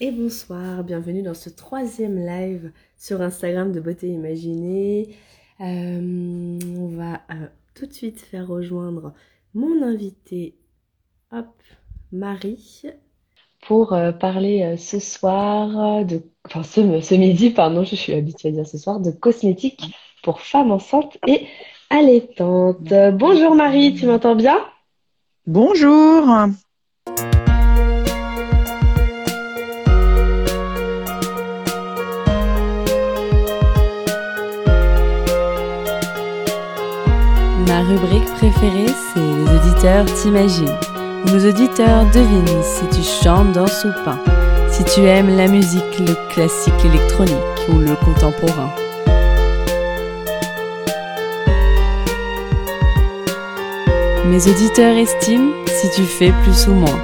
et 0.00 0.10
bonsoir, 0.10 0.82
bienvenue 0.82 1.22
dans 1.22 1.34
ce 1.34 1.48
troisième 1.48 2.18
live 2.18 2.72
sur 2.98 3.22
Instagram 3.22 3.70
de 3.70 3.80
Beauté 3.80 4.08
Imaginée. 4.08 5.14
Euh, 5.60 6.58
on 6.78 6.88
va 6.88 7.20
euh, 7.30 7.46
tout 7.74 7.86
de 7.86 7.92
suite 7.92 8.20
faire 8.20 8.48
rejoindre 8.48 9.12
mon 9.54 9.82
invité, 9.82 10.56
hop, 11.30 11.46
Marie, 12.10 12.82
pour 13.66 13.92
euh, 13.92 14.10
parler 14.10 14.76
ce 14.76 14.98
soir, 14.98 16.04
de, 16.04 16.22
enfin 16.44 16.64
ce, 16.64 17.00
ce, 17.00 17.14
midi, 17.14 17.50
pardon, 17.50 17.84
je 17.84 17.94
suis 17.94 18.12
habituée 18.12 18.48
à 18.48 18.52
dire 18.52 18.66
ce 18.66 18.78
soir, 18.78 18.98
de 18.98 19.12
cosmétiques 19.12 19.94
pour 20.24 20.40
femmes 20.40 20.72
enceintes 20.72 21.18
et 21.28 21.46
allaitantes. 21.88 22.92
Bonjour 23.12 23.54
Marie, 23.54 23.94
tu 23.94 24.06
m'entends 24.06 24.34
bien? 24.34 24.58
Bonjour 25.46 26.48
rubrique 37.84 38.30
préférée, 38.36 38.86
c'est 38.86 39.20
Les 39.20 39.56
auditeurs 39.56 40.04
t'imaginent, 40.06 40.78
nos 41.26 41.48
auditeurs 41.48 42.04
devinent 42.06 42.62
si 42.62 42.86
tu 42.88 43.02
chantes, 43.02 43.52
dans 43.52 43.64
ou 43.64 44.04
pas, 44.04 44.18
si 44.70 44.84
tu 44.84 45.00
aimes 45.00 45.36
la 45.36 45.46
musique, 45.46 45.98
le 45.98 46.14
classique, 46.32 46.74
l'électronique 46.82 47.34
ou 47.68 47.78
le 47.78 47.94
contemporain. 47.96 48.70
Mes 54.26 54.48
auditeurs 54.48 54.96
estiment 54.96 55.52
si 55.66 55.90
tu 55.90 56.02
fais 56.02 56.32
plus 56.42 56.66
ou 56.68 56.74
moins, 56.74 57.00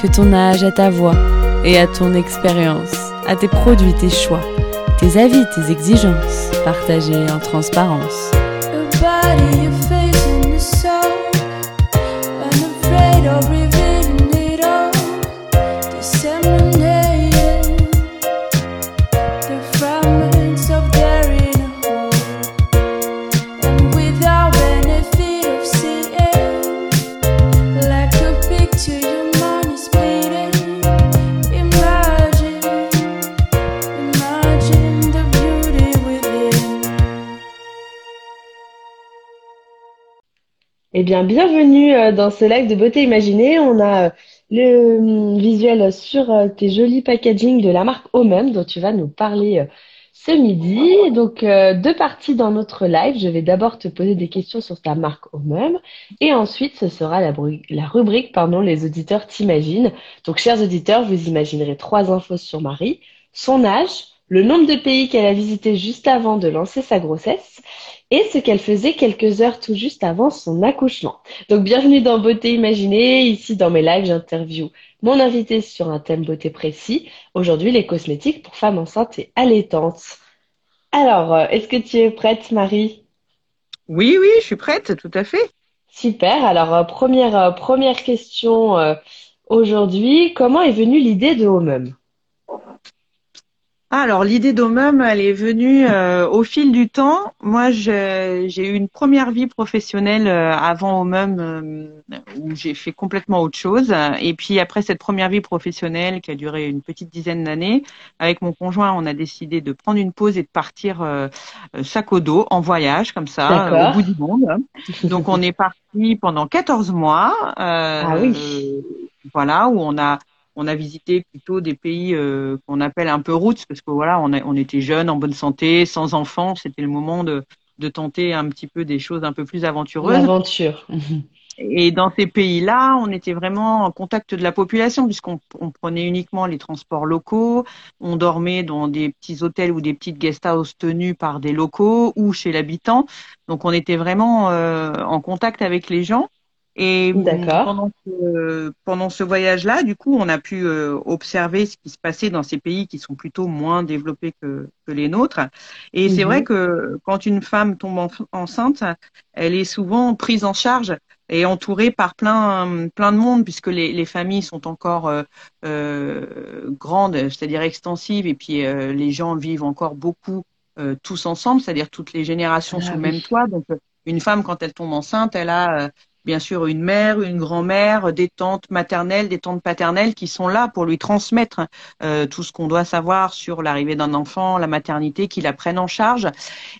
que 0.00 0.06
ton 0.06 0.32
âge 0.32 0.62
à 0.62 0.70
ta 0.70 0.90
voix 0.90 1.16
et 1.64 1.78
à 1.78 1.86
ton 1.86 2.14
expérience, 2.14 2.94
à 3.26 3.36
tes 3.36 3.48
produits, 3.48 3.94
tes 3.94 4.10
choix, 4.10 4.40
tes 4.98 5.20
avis, 5.20 5.44
tes 5.54 5.70
exigences, 5.70 6.50
partagés 6.64 7.26
en 7.30 7.38
transparence. 7.38 8.30
Bien, 41.10 41.24
bienvenue 41.24 41.92
euh, 41.92 42.12
dans 42.12 42.30
ce 42.30 42.44
live 42.44 42.68
de 42.68 42.76
beauté 42.76 43.02
imaginée. 43.02 43.58
On 43.58 43.80
a 43.80 44.06
euh, 44.06 44.10
le 44.52 44.98
hum, 44.98 45.38
visuel 45.38 45.92
sur 45.92 46.30
euh, 46.30 46.46
tes 46.46 46.70
jolis 46.70 47.02
packaging 47.02 47.60
de 47.60 47.68
la 47.68 47.82
marque 47.82 48.06
Omem 48.12 48.52
dont 48.52 48.62
tu 48.62 48.78
vas 48.78 48.92
nous 48.92 49.08
parler 49.08 49.66
ce 50.12 50.30
midi. 50.30 51.10
Donc, 51.10 51.40
deux 51.40 51.96
parties 51.96 52.36
dans 52.36 52.52
notre 52.52 52.86
live. 52.86 53.18
Je 53.18 53.28
vais 53.28 53.42
d'abord 53.42 53.78
te 53.78 53.88
poser 53.88 54.14
des 54.14 54.28
questions 54.28 54.60
sur 54.60 54.80
ta 54.80 54.94
marque 54.94 55.24
Omem 55.34 55.80
et 56.20 56.32
ensuite 56.32 56.76
ce 56.76 56.86
sera 56.86 57.20
la, 57.20 57.34
la 57.70 57.86
rubrique 57.86 58.30
pardon, 58.32 58.60
les 58.60 58.84
auditeurs 58.84 59.26
t'imaginent. 59.26 59.90
Donc, 60.24 60.38
chers 60.38 60.62
auditeurs, 60.62 61.04
vous 61.04 61.26
imaginerez 61.28 61.76
trois 61.76 62.12
infos 62.12 62.36
sur 62.36 62.60
Marie, 62.60 63.00
son 63.32 63.64
âge, 63.64 64.04
le 64.28 64.44
nombre 64.44 64.66
de 64.68 64.76
pays 64.76 65.08
qu'elle 65.08 65.26
a 65.26 65.32
visité 65.32 65.76
juste 65.76 66.06
avant 66.06 66.36
de 66.36 66.46
lancer 66.46 66.82
sa 66.82 67.00
grossesse 67.00 67.60
et 68.10 68.24
ce 68.32 68.38
qu'elle 68.38 68.58
faisait 68.58 68.94
quelques 68.94 69.40
heures 69.40 69.60
tout 69.60 69.74
juste 69.74 70.02
avant 70.02 70.30
son 70.30 70.62
accouchement. 70.62 71.20
Donc 71.48 71.62
bienvenue 71.62 72.00
dans 72.00 72.18
Beauté 72.18 72.52
Imaginée. 72.52 73.22
Ici 73.22 73.56
dans 73.56 73.70
mes 73.70 73.82
lives, 73.82 74.06
j'interview 74.06 74.70
mon 75.02 75.18
invité 75.18 75.60
sur 75.60 75.88
un 75.90 75.98
thème 75.98 76.24
beauté 76.24 76.50
précis. 76.50 77.08
Aujourd'hui, 77.34 77.70
les 77.70 77.86
cosmétiques 77.86 78.42
pour 78.42 78.56
femmes 78.56 78.78
enceintes 78.78 79.18
et 79.18 79.32
allaitantes. 79.36 80.18
Alors, 80.92 81.34
euh, 81.34 81.46
est-ce 81.50 81.68
que 81.68 81.76
tu 81.76 81.98
es 81.98 82.10
prête, 82.10 82.50
Marie? 82.50 83.04
Oui, 83.88 84.16
oui, 84.20 84.28
je 84.40 84.44
suis 84.44 84.56
prête, 84.56 84.96
tout 84.96 85.10
à 85.14 85.24
fait. 85.24 85.50
Super. 85.88 86.44
Alors, 86.44 86.74
euh, 86.74 86.84
première, 86.84 87.36
euh, 87.36 87.50
première 87.50 88.02
question 88.02 88.76
aujourd'hui. 89.46 90.34
Comment 90.34 90.62
est 90.62 90.72
venue 90.72 90.98
l'idée 90.98 91.34
de 91.34 91.46
Homem 91.46 91.94
ah, 93.92 94.02
alors 94.02 94.22
l'idée 94.22 94.52
d'Omum, 94.52 95.00
elle 95.00 95.20
est 95.20 95.32
venue 95.32 95.84
euh, 95.84 96.28
au 96.28 96.44
fil 96.44 96.70
du 96.70 96.88
temps. 96.88 97.34
Moi, 97.42 97.72
j'ai 97.72 98.46
eu 98.56 98.72
une 98.72 98.88
première 98.88 99.32
vie 99.32 99.48
professionnelle 99.48 100.28
euh, 100.28 100.56
avant 100.56 101.00
Omum 101.02 101.36
euh, 101.40 102.18
où 102.38 102.54
j'ai 102.54 102.74
fait 102.74 102.92
complètement 102.92 103.40
autre 103.40 103.58
chose. 103.58 103.92
Et 104.20 104.34
puis 104.34 104.60
après 104.60 104.82
cette 104.82 105.00
première 105.00 105.28
vie 105.28 105.40
professionnelle 105.40 106.20
qui 106.20 106.30
a 106.30 106.36
duré 106.36 106.68
une 106.68 106.82
petite 106.82 107.10
dizaine 107.10 107.42
d'années, 107.42 107.82
avec 108.20 108.42
mon 108.42 108.52
conjoint, 108.52 108.92
on 108.92 109.06
a 109.06 109.12
décidé 109.12 109.60
de 109.60 109.72
prendre 109.72 109.98
une 109.98 110.12
pause 110.12 110.38
et 110.38 110.42
de 110.42 110.48
partir 110.48 111.04
sac 111.82 112.12
au 112.12 112.20
dos 112.20 112.46
en 112.50 112.60
voyage 112.60 113.10
comme 113.10 113.26
ça 113.26 113.90
au 113.90 113.94
bout 113.94 114.02
du 114.02 114.14
monde. 114.20 114.46
Donc 115.02 115.28
on 115.28 115.42
est 115.42 115.52
parti 115.52 116.14
pendant 116.14 116.46
14 116.46 116.92
mois. 116.92 117.34
ah 117.56 118.14
oui. 118.20 118.36
Voilà 119.34 119.68
où 119.68 119.80
on 119.80 119.98
a 119.98 120.18
on 120.56 120.66
a 120.66 120.74
visité 120.74 121.24
plutôt 121.30 121.60
des 121.60 121.74
pays 121.74 122.14
euh, 122.14 122.58
qu'on 122.66 122.80
appelle 122.80 123.08
un 123.08 123.20
peu 123.20 123.34
roots 123.34 123.64
parce 123.68 123.80
que 123.80 123.90
voilà, 123.90 124.20
on, 124.20 124.32
on 124.32 124.56
était 124.56 124.80
jeunes, 124.80 125.10
en 125.10 125.16
bonne 125.16 125.32
santé, 125.32 125.86
sans 125.86 126.14
enfants. 126.14 126.54
C'était 126.54 126.82
le 126.82 126.88
moment 126.88 127.24
de, 127.24 127.44
de 127.78 127.88
tenter 127.88 128.32
un 128.32 128.48
petit 128.48 128.66
peu 128.66 128.84
des 128.84 128.98
choses 128.98 129.24
un 129.24 129.32
peu 129.32 129.44
plus 129.44 129.64
aventureuses. 129.64 130.18
L'aventure. 130.18 130.86
Et 131.58 131.90
dans 131.90 132.10
ces 132.18 132.26
pays-là, 132.26 132.96
on 132.98 133.10
était 133.10 133.34
vraiment 133.34 133.84
en 133.84 133.90
contact 133.90 134.34
de 134.34 134.42
la 134.42 134.50
population 134.52 135.04
puisqu'on 135.04 135.40
on 135.60 135.70
prenait 135.70 136.06
uniquement 136.06 136.46
les 136.46 136.56
transports 136.56 137.04
locaux, 137.04 137.64
on 138.00 138.16
dormait 138.16 138.62
dans 138.62 138.88
des 138.88 139.10
petits 139.10 139.42
hôtels 139.42 139.70
ou 139.70 139.82
des 139.82 139.92
petites 139.92 140.16
guest 140.16 140.46
houses 140.46 140.76
tenues 140.78 141.14
par 141.14 141.38
des 141.38 141.52
locaux 141.52 142.14
ou 142.16 142.32
chez 142.32 142.50
l'habitant. 142.50 143.04
Donc 143.46 143.66
on 143.66 143.72
était 143.72 143.96
vraiment 143.96 144.50
euh, 144.50 144.94
en 144.94 145.20
contact 145.20 145.60
avec 145.60 145.90
les 145.90 146.02
gens. 146.02 146.28
Et 146.76 147.12
pendant 147.12 147.90
ce, 148.06 148.72
pendant 148.84 149.10
ce 149.10 149.24
voyage-là, 149.24 149.82
du 149.82 149.96
coup, 149.96 150.16
on 150.16 150.28
a 150.28 150.38
pu 150.38 150.64
euh, 150.64 150.98
observer 151.04 151.66
ce 151.66 151.76
qui 151.76 151.90
se 151.90 151.98
passait 151.98 152.30
dans 152.30 152.44
ces 152.44 152.58
pays 152.58 152.86
qui 152.86 152.98
sont 152.98 153.14
plutôt 153.14 153.48
moins 153.48 153.82
développés 153.82 154.32
que, 154.40 154.68
que 154.86 154.92
les 154.92 155.08
nôtres. 155.08 155.40
Et 155.92 156.08
c'est 156.08 156.24
vrai 156.24 156.38
mhm. 156.40 156.44
que 156.44 156.98
quand 157.04 157.26
une 157.26 157.42
femme 157.42 157.76
tombe 157.76 158.08
enceinte, 158.32 158.84
elle 159.32 159.54
est 159.54 159.64
souvent 159.64 160.14
prise 160.14 160.44
en 160.44 160.52
charge 160.52 160.96
et 161.28 161.44
entourée 161.44 161.90
par 161.90 162.14
plein, 162.14 162.88
plein 162.94 163.12
de 163.12 163.16
monde, 163.18 163.44
puisque 163.44 163.68
les, 163.68 163.92
les 163.92 164.04
familles 164.04 164.42
sont 164.42 164.66
encore 164.66 165.08
euh, 165.08 165.22
euh 165.64 166.70
grandes, 166.70 167.16
c'est-à-dire 167.16 167.62
extensives, 167.62 168.26
et 168.26 168.34
puis 168.34 168.64
euh, 168.64 168.92
les 168.92 169.10
gens 169.10 169.34
vivent 169.34 169.64
encore 169.64 169.94
beaucoup 169.94 170.44
tous 171.02 171.26
ensemble, 171.26 171.60
c'est-à-dire 171.60 171.90
toutes 171.90 172.14
les 172.14 172.24
générations 172.24 172.78
ah 172.80 172.84
sous 172.86 172.92
le 172.94 173.00
même 173.00 173.20
toit. 173.20 173.46
Donc, 173.48 173.66
une 174.06 174.18
femme, 174.18 174.42
quand 174.42 174.62
elle 174.62 174.72
tombe 174.72 174.94
enceinte, 174.94 175.36
elle 175.36 175.50
a 175.50 175.90
bien 176.30 176.38
sûr 176.38 176.66
une 176.66 176.80
mère, 176.80 177.20
une 177.22 177.38
grand-mère, 177.38 178.12
des 178.12 178.28
tantes 178.28 178.70
maternelles, 178.70 179.28
des 179.28 179.40
tantes 179.40 179.64
paternelles 179.64 180.14
qui 180.14 180.28
sont 180.28 180.46
là 180.46 180.68
pour 180.68 180.84
lui 180.84 180.96
transmettre 180.96 181.66
euh, 182.04 182.26
tout 182.26 182.44
ce 182.44 182.52
qu'on 182.52 182.68
doit 182.68 182.84
savoir 182.84 183.34
sur 183.34 183.62
l'arrivée 183.62 183.96
d'un 183.96 184.14
enfant, 184.14 184.56
la 184.56 184.68
maternité, 184.68 185.26
qui 185.26 185.40
la 185.40 185.52
prennent 185.52 185.80
en 185.80 185.88
charge. 185.88 186.28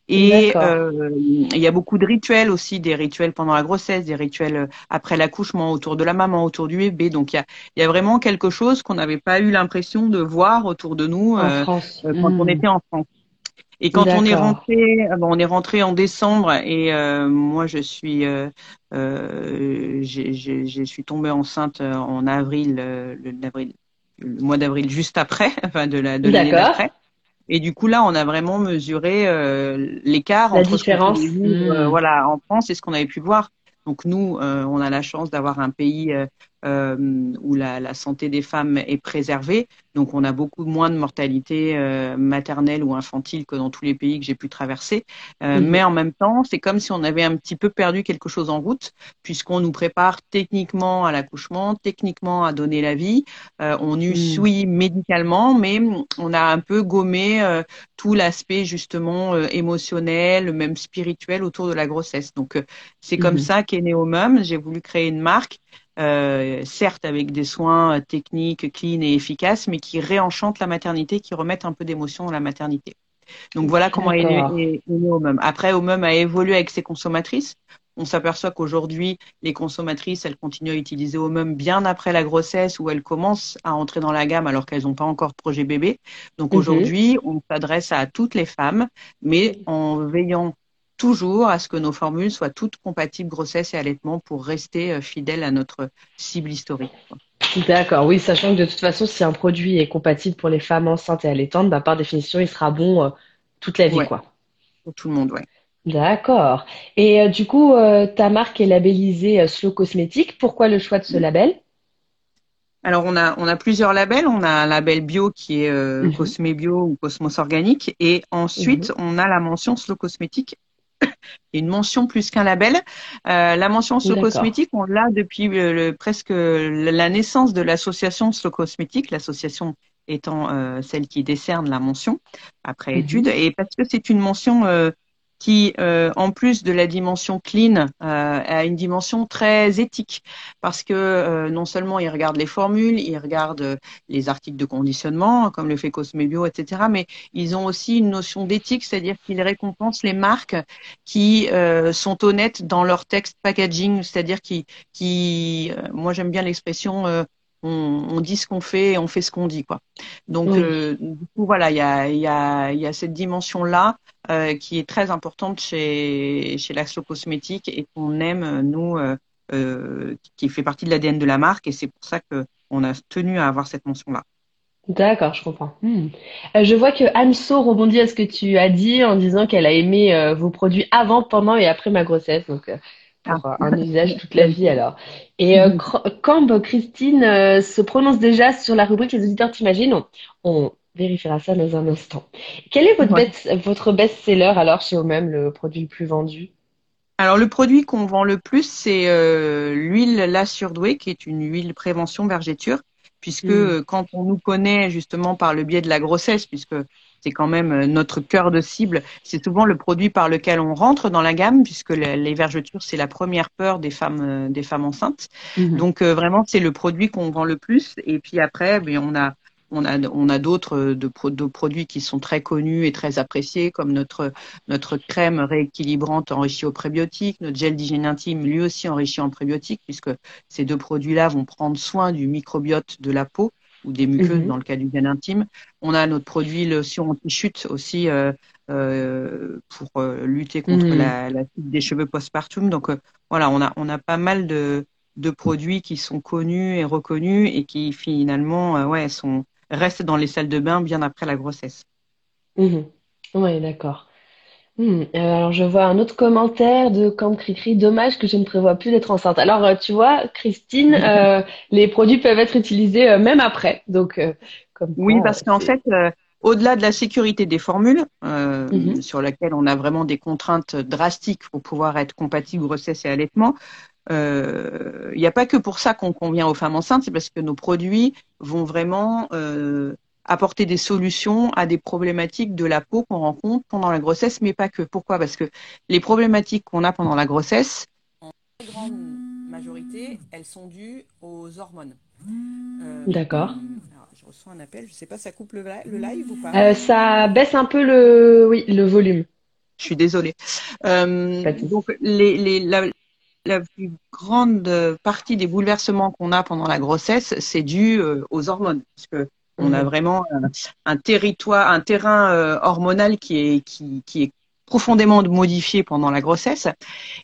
Et 0.06 0.52
euh, 0.54 1.10
il 1.16 1.58
y 1.58 1.66
a 1.66 1.72
beaucoup 1.72 1.98
de 1.98 2.06
rituels 2.06 2.48
aussi, 2.48 2.78
des 2.78 2.94
rituels 2.94 3.32
pendant 3.32 3.54
la 3.54 3.64
grossesse, 3.64 4.04
des 4.04 4.14
rituels 4.14 4.56
euh, 4.56 4.66
après 4.88 5.16
l'accouchement, 5.16 5.72
autour 5.72 5.96
de 5.96 6.04
la 6.04 6.14
maman, 6.14 6.44
autour 6.44 6.68
du 6.68 6.76
bébé. 6.76 7.10
Donc 7.10 7.32
il 7.32 7.36
y 7.36 7.38
a, 7.40 7.44
y 7.76 7.82
a, 7.82 7.88
vraiment 7.88 8.20
quelque 8.20 8.50
chose 8.50 8.84
qu'on 8.84 8.94
n'avait 8.94 9.18
pas 9.18 9.40
eu 9.40 9.50
l'impression 9.50 10.06
de 10.06 10.20
voir 10.20 10.64
autour 10.64 10.94
de 10.94 11.08
nous 11.08 11.38
quand 11.66 11.82
on 12.04 12.44
hmm. 12.44 12.48
était 12.50 12.68
en 12.68 12.80
France. 12.88 13.06
Et 13.80 13.90
quand 13.90 14.06
on 14.06 14.24
est 14.24 14.34
rentré, 14.34 15.08
ah 15.10 15.16
on 15.20 15.38
est 15.38 15.44
rentré 15.46 15.82
en 15.82 15.92
décembre 15.92 16.52
et 16.52 16.92
euh, 16.92 17.28
moi 17.28 17.66
je 17.66 17.78
suis, 17.78 18.26
euh, 18.26 18.50
euh, 18.92 20.00
je 20.02 20.82
suis 20.84 21.02
tombée 21.02 21.30
enceinte 21.30 21.80
en 21.80 22.26
avril, 22.26 22.74
le, 22.76 23.18
le 24.18 24.42
mois 24.42 24.58
d'avril 24.58 24.90
juste 24.90 25.16
après, 25.16 25.50
enfin 25.64 25.86
de 25.86 25.98
la 25.98 26.18
de 26.18 26.28
l'année 26.28 26.50
d'après. 26.50 26.92
Et 27.48 27.58
du 27.58 27.72
coup 27.72 27.86
là, 27.86 28.04
on 28.04 28.14
a 28.14 28.24
vraiment 28.24 28.58
mesuré 28.58 29.24
l'écart 30.04 30.54
entre 30.54 30.76
différence. 30.76 31.18
ce 31.18 31.26
qu'on 31.26 31.74
mmh. 31.74 31.86
voilà, 31.86 32.28
en 32.28 32.38
France 32.38 32.68
et 32.68 32.74
ce 32.74 32.82
qu'on 32.82 32.92
avait 32.92 33.06
pu 33.06 33.20
voir. 33.20 33.50
Donc 33.86 34.04
nous, 34.04 34.38
on 34.40 34.80
a 34.80 34.90
la 34.90 35.02
chance 35.02 35.30
d'avoir 35.30 35.58
un 35.58 35.70
pays 35.70 36.14
euh, 36.64 37.32
où 37.40 37.54
la, 37.54 37.80
la, 37.80 37.94
santé 37.94 38.28
des 38.28 38.42
femmes 38.42 38.78
est 38.78 39.00
préservée. 39.02 39.68
Donc, 39.94 40.14
on 40.14 40.22
a 40.22 40.32
beaucoup 40.32 40.64
moins 40.64 40.88
de 40.88 40.96
mortalité 40.96 41.76
euh, 41.76 42.16
maternelle 42.16 42.84
ou 42.84 42.94
infantile 42.94 43.44
que 43.44 43.56
dans 43.56 43.70
tous 43.70 43.84
les 43.84 43.94
pays 43.94 44.20
que 44.20 44.26
j'ai 44.26 44.34
pu 44.34 44.48
traverser. 44.48 45.04
Euh, 45.42 45.60
mhm. 45.60 45.66
Mais 45.68 45.82
en 45.82 45.90
même 45.90 46.12
temps, 46.12 46.44
c'est 46.44 46.58
comme 46.58 46.78
si 46.78 46.92
on 46.92 47.02
avait 47.02 47.24
un 47.24 47.36
petit 47.36 47.56
peu 47.56 47.70
perdu 47.70 48.02
quelque 48.02 48.28
chose 48.28 48.50
en 48.50 48.60
route, 48.60 48.92
puisqu'on 49.22 49.60
nous 49.60 49.72
prépare 49.72 50.22
techniquement 50.22 51.06
à 51.06 51.12
l'accouchement, 51.12 51.74
techniquement 51.74 52.44
à 52.44 52.52
donner 52.52 52.82
la 52.82 52.94
vie. 52.94 53.24
Euh, 53.60 53.76
on 53.80 53.96
nous 53.96 54.10
mhm. 54.10 54.14
suit 54.14 54.66
médicalement, 54.66 55.54
mais 55.54 55.80
on 56.18 56.32
a 56.32 56.42
un 56.42 56.60
peu 56.60 56.82
gommé 56.82 57.42
euh, 57.42 57.62
tout 57.96 58.14
l'aspect 58.14 58.64
justement 58.64 59.36
émotionnel, 59.36 60.52
même 60.52 60.76
spirituel 60.76 61.42
autour 61.42 61.68
de 61.68 61.74
la 61.74 61.86
grossesse. 61.86 62.32
Donc, 62.34 62.62
c'est 63.00 63.18
comme 63.18 63.34
mhm. 63.34 63.40
ça 63.40 63.62
qu'est 63.64 63.80
Neomum. 63.80 64.44
J'ai 64.44 64.56
voulu 64.56 64.80
créer 64.80 65.08
une 65.08 65.20
marque 65.20 65.58
euh, 66.00 66.64
certes 66.64 67.04
avec 67.04 67.30
des 67.30 67.44
soins 67.44 68.00
techniques, 68.00 68.72
clean 68.72 69.00
et 69.02 69.14
efficaces, 69.14 69.68
mais 69.68 69.78
qui 69.78 70.00
réenchantent 70.00 70.58
la 70.58 70.66
maternité, 70.66 71.20
qui 71.20 71.34
remettent 71.34 71.64
un 71.64 71.72
peu 71.72 71.84
d'émotion 71.84 72.24
dans 72.24 72.32
la 72.32 72.40
maternité. 72.40 72.94
Donc 73.54 73.68
voilà 73.68 73.90
comment 73.90 74.12
est 74.12 74.24
né, 74.24 74.80
Omum. 74.88 75.38
Après, 75.40 75.72
Omum 75.72 76.02
a 76.04 76.14
évolué 76.14 76.54
avec 76.54 76.70
ses 76.70 76.82
consommatrices. 76.82 77.54
On 77.96 78.04
s'aperçoit 78.04 78.50
qu'aujourd'hui, 78.50 79.18
les 79.42 79.52
consommatrices, 79.52 80.24
elles 80.24 80.36
continuent 80.36 80.70
à 80.70 80.76
utiliser 80.76 81.18
Omum 81.18 81.54
bien 81.54 81.84
après 81.84 82.12
la 82.12 82.24
grossesse 82.24 82.78
où 82.78 82.88
elles 82.88 83.02
commencent 83.02 83.58
à 83.62 83.74
entrer 83.74 84.00
dans 84.00 84.12
la 84.12 84.26
gamme 84.26 84.46
alors 84.46 84.64
qu'elles 84.64 84.84
n'ont 84.84 84.94
pas 84.94 85.04
encore 85.04 85.30
de 85.30 85.36
projet 85.36 85.64
bébé. 85.64 85.98
Donc 86.38 86.52
mhm. 86.52 86.58
aujourd'hui, 86.58 87.18
on 87.24 87.42
s'adresse 87.50 87.92
à 87.92 88.06
toutes 88.06 88.34
les 88.34 88.46
femmes, 88.46 88.88
mais 89.22 89.58
en 89.66 90.06
veillant 90.06 90.54
toujours 91.00 91.48
à 91.48 91.58
ce 91.58 91.66
que 91.66 91.78
nos 91.78 91.92
formules 91.92 92.30
soient 92.30 92.50
toutes 92.50 92.76
compatibles 92.76 93.30
grossesse 93.30 93.72
et 93.72 93.78
allaitement 93.78 94.18
pour 94.18 94.44
rester 94.44 94.92
euh, 94.92 95.00
fidèles 95.00 95.42
à 95.42 95.50
notre 95.50 95.88
cible 96.18 96.50
historique. 96.50 96.92
D'accord, 97.66 98.04
oui, 98.04 98.18
sachant 98.18 98.54
que 98.54 98.60
de 98.60 98.66
toute 98.66 98.78
façon, 98.78 99.06
si 99.06 99.24
un 99.24 99.32
produit 99.32 99.78
est 99.78 99.88
compatible 99.88 100.36
pour 100.36 100.50
les 100.50 100.60
femmes 100.60 100.88
enceintes 100.88 101.24
et 101.24 101.28
allaitantes, 101.28 101.70
bah, 101.70 101.80
par 101.80 101.96
définition, 101.96 102.38
il 102.38 102.46
sera 102.46 102.70
bon 102.70 103.02
euh, 103.02 103.08
toute 103.60 103.78
la 103.78 103.88
vie, 103.88 104.04
quoi. 104.06 104.22
Pour 104.84 104.92
tout 104.92 105.08
le 105.08 105.14
monde, 105.14 105.32
oui. 105.32 105.40
D'accord. 105.86 106.66
Et 106.98 107.22
euh, 107.22 107.28
du 107.28 107.46
coup, 107.46 107.74
ta 108.14 108.28
marque 108.28 108.60
est 108.60 108.66
labellisée 108.66 109.48
Slow 109.48 109.72
Cosmétique. 109.72 110.36
Pourquoi 110.36 110.68
le 110.68 110.78
choix 110.78 110.98
de 110.98 111.04
ce 111.04 111.16
label? 111.16 111.54
Alors 112.82 113.04
on 113.06 113.16
a 113.16 113.34
on 113.38 113.46
a 113.46 113.56
plusieurs 113.56 113.92
labels. 113.94 114.26
On 114.26 114.42
a 114.42 114.48
un 114.48 114.66
label 114.66 115.00
bio 115.00 115.30
qui 115.30 115.64
est 115.64 115.72
mhm. 115.72 116.14
Cosme 116.14 116.52
Bio 116.52 116.82
ou 116.82 116.96
Cosmos 117.00 117.38
Organique, 117.38 117.96
et 118.00 118.22
ensuite 118.30 118.90
mhm. 118.90 118.96
on 118.98 119.18
a 119.18 119.26
la 119.26 119.40
mention 119.40 119.76
Slow 119.76 119.96
Cosmétique 119.96 120.56
une 121.52 121.66
mention 121.66 122.06
plus 122.06 122.30
qu'un 122.30 122.44
label. 122.44 122.76
Euh, 123.26 123.56
la 123.56 123.68
mention 123.68 124.00
Slow 124.00 124.20
Cosmétique, 124.20 124.70
on 124.72 124.84
l'a 124.84 125.08
depuis 125.10 125.48
le, 125.48 125.92
presque 125.92 126.30
la 126.30 127.08
naissance 127.08 127.52
de 127.52 127.62
l'association 127.62 128.32
Slow 128.32 128.50
Cosmétique, 128.50 129.10
l'association 129.10 129.74
étant 130.08 130.50
euh, 130.50 130.82
celle 130.82 131.06
qui 131.06 131.22
décerne 131.22 131.68
la 131.68 131.78
mention 131.78 132.20
après 132.64 132.92
mhm. 132.92 132.98
étude, 133.00 133.26
et 133.28 133.52
parce 133.52 133.74
que 133.76 133.84
c'est 133.88 134.10
une 134.10 134.18
mention 134.18 134.64
euh, 134.66 134.90
qui, 135.40 135.74
euh, 135.80 136.12
en 136.16 136.30
plus 136.32 136.62
de 136.62 136.70
la 136.70 136.86
dimension 136.86 137.40
clean, 137.40 137.76
euh, 137.76 137.86
a 138.00 138.64
une 138.64 138.76
dimension 138.76 139.26
très 139.26 139.80
éthique, 139.80 140.22
parce 140.60 140.82
que 140.84 140.92
euh, 140.94 141.48
non 141.50 141.64
seulement 141.64 141.98
ils 141.98 142.10
regardent 142.10 142.36
les 142.36 142.46
formules, 142.46 143.00
ils 143.00 143.18
regardent 143.18 143.78
les 144.08 144.28
articles 144.28 144.58
de 144.58 144.66
conditionnement, 144.66 145.50
comme 145.50 145.68
le 145.68 145.76
fait 145.76 145.90
Cosmebio, 145.90 146.46
etc., 146.46 146.82
mais 146.90 147.06
ils 147.32 147.56
ont 147.56 147.64
aussi 147.64 147.98
une 147.98 148.10
notion 148.10 148.46
d'éthique, 148.46 148.84
c'est-à-dire 148.84 149.16
qu'ils 149.24 149.40
récompensent 149.42 150.02
les 150.04 150.12
marques 150.12 150.56
qui 151.04 151.48
sont 151.92 152.24
honnêtes 152.24 152.66
dans 152.66 152.84
leur 152.84 153.06
texte 153.06 153.36
packaging, 153.42 154.02
c'est-à-dire 154.02 154.40
qui, 154.42 154.66
qui 154.92 155.72
moi 155.92 156.12
j'aime 156.12 156.30
bien 156.30 156.42
l'expression 156.42 157.24
on, 157.62 158.20
dit 158.20 158.36
ce 158.36 158.46
qu'on 158.46 158.60
fait 158.60 158.92
et 158.92 158.98
on 158.98 159.06
fait 159.06 159.22
ce 159.22 159.30
qu'on 159.30 159.46
dit 159.46 159.64
quoi. 159.64 159.80
Donc 160.28 160.48
euh, 160.50 160.96
du 160.98 161.26
coup 161.34 161.46
voilà, 161.46 161.70
il 161.70 161.76
y 161.76 161.80
a, 161.80 162.08
y, 162.08 162.26
a, 162.26 162.72
y 162.72 162.86
a 162.86 162.92
cette 162.92 163.12
dimension 163.12 163.64
là 163.64 163.96
euh, 164.30 164.56
qui 164.56 164.78
est 164.78 164.88
très 164.88 165.10
importante 165.10 165.60
chez 165.60 166.56
chez 166.58 166.74
l'Axlo 166.74 167.02
Cosmétique 167.02 167.68
et 167.68 167.86
qu'on 167.94 168.20
aime 168.20 168.60
nous 168.62 168.98
euh, 169.52 170.16
qui 170.36 170.48
fait 170.48 170.62
partie 170.62 170.84
de 170.84 170.90
l'ADN 170.90 171.18
de 171.18 171.26
la 171.26 171.38
marque 171.38 171.66
et 171.66 171.72
c'est 171.72 171.88
pour 171.88 172.04
ça 172.04 172.20
que 172.20 172.46
on 172.70 172.84
a 172.84 172.92
tenu 173.08 173.38
à 173.38 173.48
avoir 173.48 173.66
cette 173.66 173.86
mention 173.86 174.12
là. 174.12 174.22
D'accord, 174.88 175.34
je 175.34 175.44
comprends. 175.44 175.74
Hmm. 175.82 176.08
je 176.54 176.74
vois 176.74 176.90
que 176.90 177.04
Anso 177.14 177.62
rebondit 177.62 178.00
à 178.00 178.06
ce 178.06 178.14
que 178.14 178.22
tu 178.22 178.56
as 178.56 178.70
dit 178.70 179.04
en 179.04 179.14
disant 179.14 179.46
qu'elle 179.46 179.66
a 179.66 179.72
aimé 179.72 180.34
vos 180.36 180.50
produits 180.50 180.86
avant, 180.90 181.22
pendant 181.22 181.54
et 181.56 181.66
après 181.66 181.90
ma 181.90 182.02
grossesse. 182.02 182.44
Donc 182.48 182.70
pour 183.24 183.46
ah. 183.46 183.56
un 183.60 183.76
usage 183.78 184.16
toute 184.18 184.34
la 184.34 184.46
vie 184.46 184.68
alors. 184.68 184.96
Et 185.38 185.60
euh, 185.60 185.76
quand 186.22 186.60
Christine 186.60 187.22
euh, 187.22 187.60
se 187.60 187.80
prononce 187.82 188.18
déjà 188.18 188.52
sur 188.52 188.74
la 188.74 188.84
rubrique 188.84 189.12
Les 189.12 189.24
auditeurs 189.24 189.50
t'imaginent, 189.50 190.02
on, 190.44 190.72
vérifiera 190.94 191.38
ça 191.38 191.54
dans 191.54 191.76
un 191.76 191.86
instant. 191.88 192.26
Quel 192.70 192.86
est 192.86 192.94
votre, 192.94 193.14
votre 193.64 193.92
best-seller 193.92 194.52
alors 194.56 194.80
chez 194.80 194.96
vous-même, 194.96 195.30
le 195.30 195.52
produit 195.52 195.82
le 195.82 195.88
plus 195.88 196.06
vendu? 196.06 196.50
Alors 197.18 197.36
le 197.36 197.48
produit 197.48 197.84
qu'on 197.84 198.06
vend 198.06 198.24
le 198.24 198.38
plus, 198.38 198.68
c'est 198.68 199.08
euh, 199.08 199.74
l'huile 199.74 200.16
La 200.16 200.46
Surdouée, 200.46 200.96
qui 200.96 201.10
est 201.10 201.26
une 201.26 201.42
huile 201.42 201.74
prévention 201.74 202.26
vergéture, 202.26 202.80
puisque 203.20 203.44
hmm. 203.44 203.84
quand 203.84 204.06
on 204.14 204.24
nous 204.24 204.38
connaît 204.38 204.90
justement 204.90 205.36
par 205.36 205.54
le 205.54 205.64
biais 205.64 205.82
de 205.82 205.88
la 205.88 206.00
grossesse, 206.00 206.46
puisque 206.46 206.76
c'est 207.20 207.30
quand 207.30 207.46
même 207.46 207.72
euh, 207.72 207.86
notre 207.86 208.20
cœur 208.20 208.50
de 208.50 208.60
cible. 208.60 209.02
C'est 209.24 209.42
souvent 209.42 209.64
le 209.64 209.76
produit 209.76 210.10
par 210.10 210.28
lequel 210.28 210.60
on 210.60 210.74
rentre 210.74 211.10
dans 211.10 211.22
la 211.22 211.34
gamme, 211.34 211.62
puisque 211.62 211.90
les 211.90 212.34
vergetures, 212.34 212.82
c'est 212.82 212.96
la 212.96 213.06
première 213.06 213.50
peur 213.50 213.78
des 213.78 213.90
femmes, 213.90 214.20
euh, 214.20 214.48
des 214.48 214.62
femmes 214.62 214.84
enceintes. 214.84 215.28
Mhm. 215.56 215.76
Donc 215.76 216.02
euh, 216.02 216.14
vraiment, 216.14 216.44
c'est 216.46 216.60
le 216.60 216.72
produit 216.72 217.08
qu'on 217.08 217.30
vend 217.30 217.44
le 217.44 217.56
plus. 217.56 217.94
Et 218.04 218.18
puis 218.18 218.40
après, 218.40 218.80
ben, 218.80 218.98
on 218.98 219.14
a 219.14 219.34
on 219.72 219.84
a, 219.84 220.00
on 220.08 220.28
a 220.28 220.38
d'autres 220.38 220.94
de, 220.94 221.46
produits 221.46 221.86
qui 221.86 222.00
sont 222.00 222.18
très 222.18 222.42
connus 222.42 222.86
et 222.86 222.92
très 222.92 223.20
appréciés, 223.20 223.70
comme 223.70 223.92
notre, 223.92 224.32
notre 224.68 224.96
crème 224.96 225.38
rééquilibrante 225.38 226.32
enrichie 226.32 226.66
au 226.66 226.72
prébiotiques, 226.72 227.40
notre 227.40 227.56
gel 227.56 227.76
d'hygiène 227.76 228.04
intime, 228.04 228.44
lui 228.44 228.60
aussi 228.60 228.88
enrichi 228.88 229.20
en 229.20 229.30
prébiotiques, 229.30 229.82
puisque 229.84 230.10
ces 230.48 230.64
deux 230.64 230.76
produits-là 230.76 231.28
vont 231.28 231.44
prendre 231.44 231.78
soin 231.78 232.10
du 232.12 232.26
microbiote 232.26 233.00
de 233.00 233.12
la 233.12 233.24
peau 233.24 233.52
ou 233.84 233.92
des 233.92 234.06
muqueuses 234.06 234.40
mhm. 234.40 234.46
dans 234.46 234.56
le 234.56 234.62
cas 234.62 234.76
du 234.76 234.86
bien 234.86 235.04
intime. 235.04 235.46
On 235.80 235.94
a 235.94 236.06
notre 236.06 236.24
produit 236.24 236.64
lotion 236.64 237.10
anti-chute 237.10 237.66
aussi 237.70 238.08
euh, 238.08 238.32
euh, 238.70 239.60
pour 239.68 239.88
euh, 239.96 240.26
lutter 240.26 240.62
contre 240.62 240.86
mhm. 240.86 240.98
la, 240.98 241.30
la 241.30 241.42
chute 241.42 241.70
des 241.70 241.80
cheveux 241.80 242.06
postpartum. 242.06 242.70
Donc 242.70 242.88
voilà, 243.30 243.50
on 243.50 243.60
a 243.60 243.72
on 243.76 243.88
a 243.88 243.98
pas 243.98 244.16
mal 244.16 244.46
de, 244.46 244.86
de 245.16 245.30
produits 245.30 245.82
qui 245.82 245.96
sont 245.96 246.20
connus 246.20 246.76
et 246.76 246.84
reconnus 246.84 247.50
et 247.52 247.64
qui 247.64 247.92
finalement 247.92 248.84
ouais 248.86 249.08
sont 249.08 249.44
restent 249.70 250.02
dans 250.02 250.16
les 250.16 250.26
salles 250.26 250.48
de 250.48 250.58
bain 250.58 250.80
bien 250.80 251.02
après 251.02 251.26
la 251.26 251.36
grossesse. 251.36 251.84
Mhm. 252.56 252.84
Oui, 253.34 253.60
d'accord. 253.60 254.09
Hmm, 254.80 255.02
euh, 255.14 255.36
alors, 255.36 255.52
je 255.52 255.62
vois 255.62 255.84
un 255.84 255.98
autre 255.98 256.16
commentaire 256.16 256.90
de 256.90 257.10
Camp 257.10 257.34
Cricri. 257.36 257.76
Dommage 257.76 258.18
que 258.18 258.26
je 258.26 258.38
ne 258.38 258.44
prévois 258.44 258.76
plus 258.76 258.90
d'être 258.90 259.10
enceinte. 259.10 259.38
Alors, 259.38 259.62
euh, 259.62 259.74
tu 259.74 259.92
vois, 259.92 260.22
Christine, 260.32 260.94
euh, 261.04 261.42
les 261.70 261.86
produits 261.86 262.16
peuvent 262.16 262.38
être 262.38 262.56
utilisés 262.56 263.18
même 263.18 263.40
après. 263.40 263.82
Donc, 263.88 264.18
comme 264.72 264.94
oui, 264.96 265.16
parce 265.22 265.42
qu'en 265.42 265.60
fait, 265.60 265.82
au-delà 266.40 266.76
de 266.76 266.82
la 266.82 266.92
sécurité 266.92 267.44
des 267.44 267.58
formules, 267.58 268.06
mhm. 268.22 269.02
sur 269.02 269.20
laquelle 269.20 269.52
on 269.52 269.66
a 269.66 269.76
vraiment 269.76 270.06
des 270.06 270.16
contraintes 270.16 270.76
drastiques 270.76 271.42
pour 271.50 271.60
pouvoir 271.60 271.98
être 271.98 272.14
compatible 272.14 272.64
grossesse 272.64 273.04
et 273.04 273.10
allaitement, 273.10 273.56
il 274.08 275.12
n'y 275.14 275.26
a 275.26 275.32
pas 275.32 275.44
que 275.44 275.58
pour 275.58 275.78
ça 275.78 275.92
qu'on 275.92 276.14
convient 276.14 276.46
aux 276.46 276.54
femmes 276.54 276.76
enceintes, 276.76 277.02
c'est 277.02 277.10
parce 277.10 277.28
que 277.28 277.40
nos 277.40 277.54
produits 277.54 278.14
vont 278.38 278.64
vraiment 278.64 279.28
apporter 280.24 280.66
des 280.66 280.76
solutions 280.76 281.50
à 281.50 281.66
des 281.66 281.78
problématiques 281.78 282.54
de 282.54 282.64
la 282.64 282.80
peau 282.80 283.04
qu'on 283.04 283.18
rencontre 283.18 283.64
pendant 283.68 283.90
la 283.90 283.98
grossesse, 283.98 284.40
mais 284.40 284.52
pas 284.52 284.68
que. 284.68 284.82
Pourquoi? 284.82 285.18
Parce 285.18 285.36
que 285.36 285.48
les 285.88 286.00
problématiques 286.00 286.64
qu'on 286.64 286.84
a 286.84 286.92
pendant 286.92 287.14
la 287.14 287.26
grossesse, 287.26 287.86
en 288.20 288.30
très 288.58 288.68
grande 288.70 288.92
majorité, 289.48 290.18
elles 290.30 290.44
sont 290.44 290.66
dues 290.66 291.04
aux 291.20 291.58
hormones. 291.58 291.94
Euh, 292.82 293.04
D'accord. 293.06 293.54
Je 294.14 294.26
reçois 294.26 294.52
un 294.52 294.60
appel, 294.60 294.84
je 294.84 294.90
ne 294.90 294.94
sais 294.94 295.06
pas, 295.06 295.18
ça 295.18 295.32
coupe 295.32 295.52
le, 295.52 295.62
live 295.62 296.30
ou 296.30 296.36
pas? 296.36 296.52
Euh, 296.54 296.74
Ça 296.74 297.26
baisse 297.28 297.54
un 297.54 297.64
peu 297.64 297.82
le, 297.82 298.46
oui, 298.48 298.64
le 298.68 298.84
volume. 298.84 299.24
Je 299.78 299.84
suis 299.84 299.96
désolée. 299.96 300.34
Euh, 300.84 301.42
donc, 301.62 301.86
les, 302.00 302.36
les, 302.36 302.60
la, 302.60 302.82
la 303.46 303.60
plus 303.60 303.90
grande 304.12 304.98
partie 305.02 305.38
des 305.38 305.46
bouleversements 305.46 306.10
qu'on 306.10 306.32
a 306.32 306.42
pendant 306.42 306.66
la 306.66 306.78
grossesse, 306.78 307.34
c'est 307.38 307.62
dû 307.62 308.00
aux 308.28 308.48
hormones. 308.50 308.82
Parce 308.94 309.06
que 309.06 309.30
on 309.58 309.72
a 309.72 309.82
mhm. 309.82 309.86
vraiment 309.86 310.24
un, 310.84 310.96
territoire, 310.96 311.70
un 311.70 311.80
terrain 311.80 312.30
euh, 312.32 312.58
hormonal 312.62 313.18
qui 313.18 313.38
est, 313.38 313.60
qui, 313.60 314.02
qui 314.06 314.22
est 314.24 314.32
profondément 314.70 315.22
modifié 315.24 315.82
pendant 315.82 316.10
la 316.10 316.22
grossesse. 316.22 316.68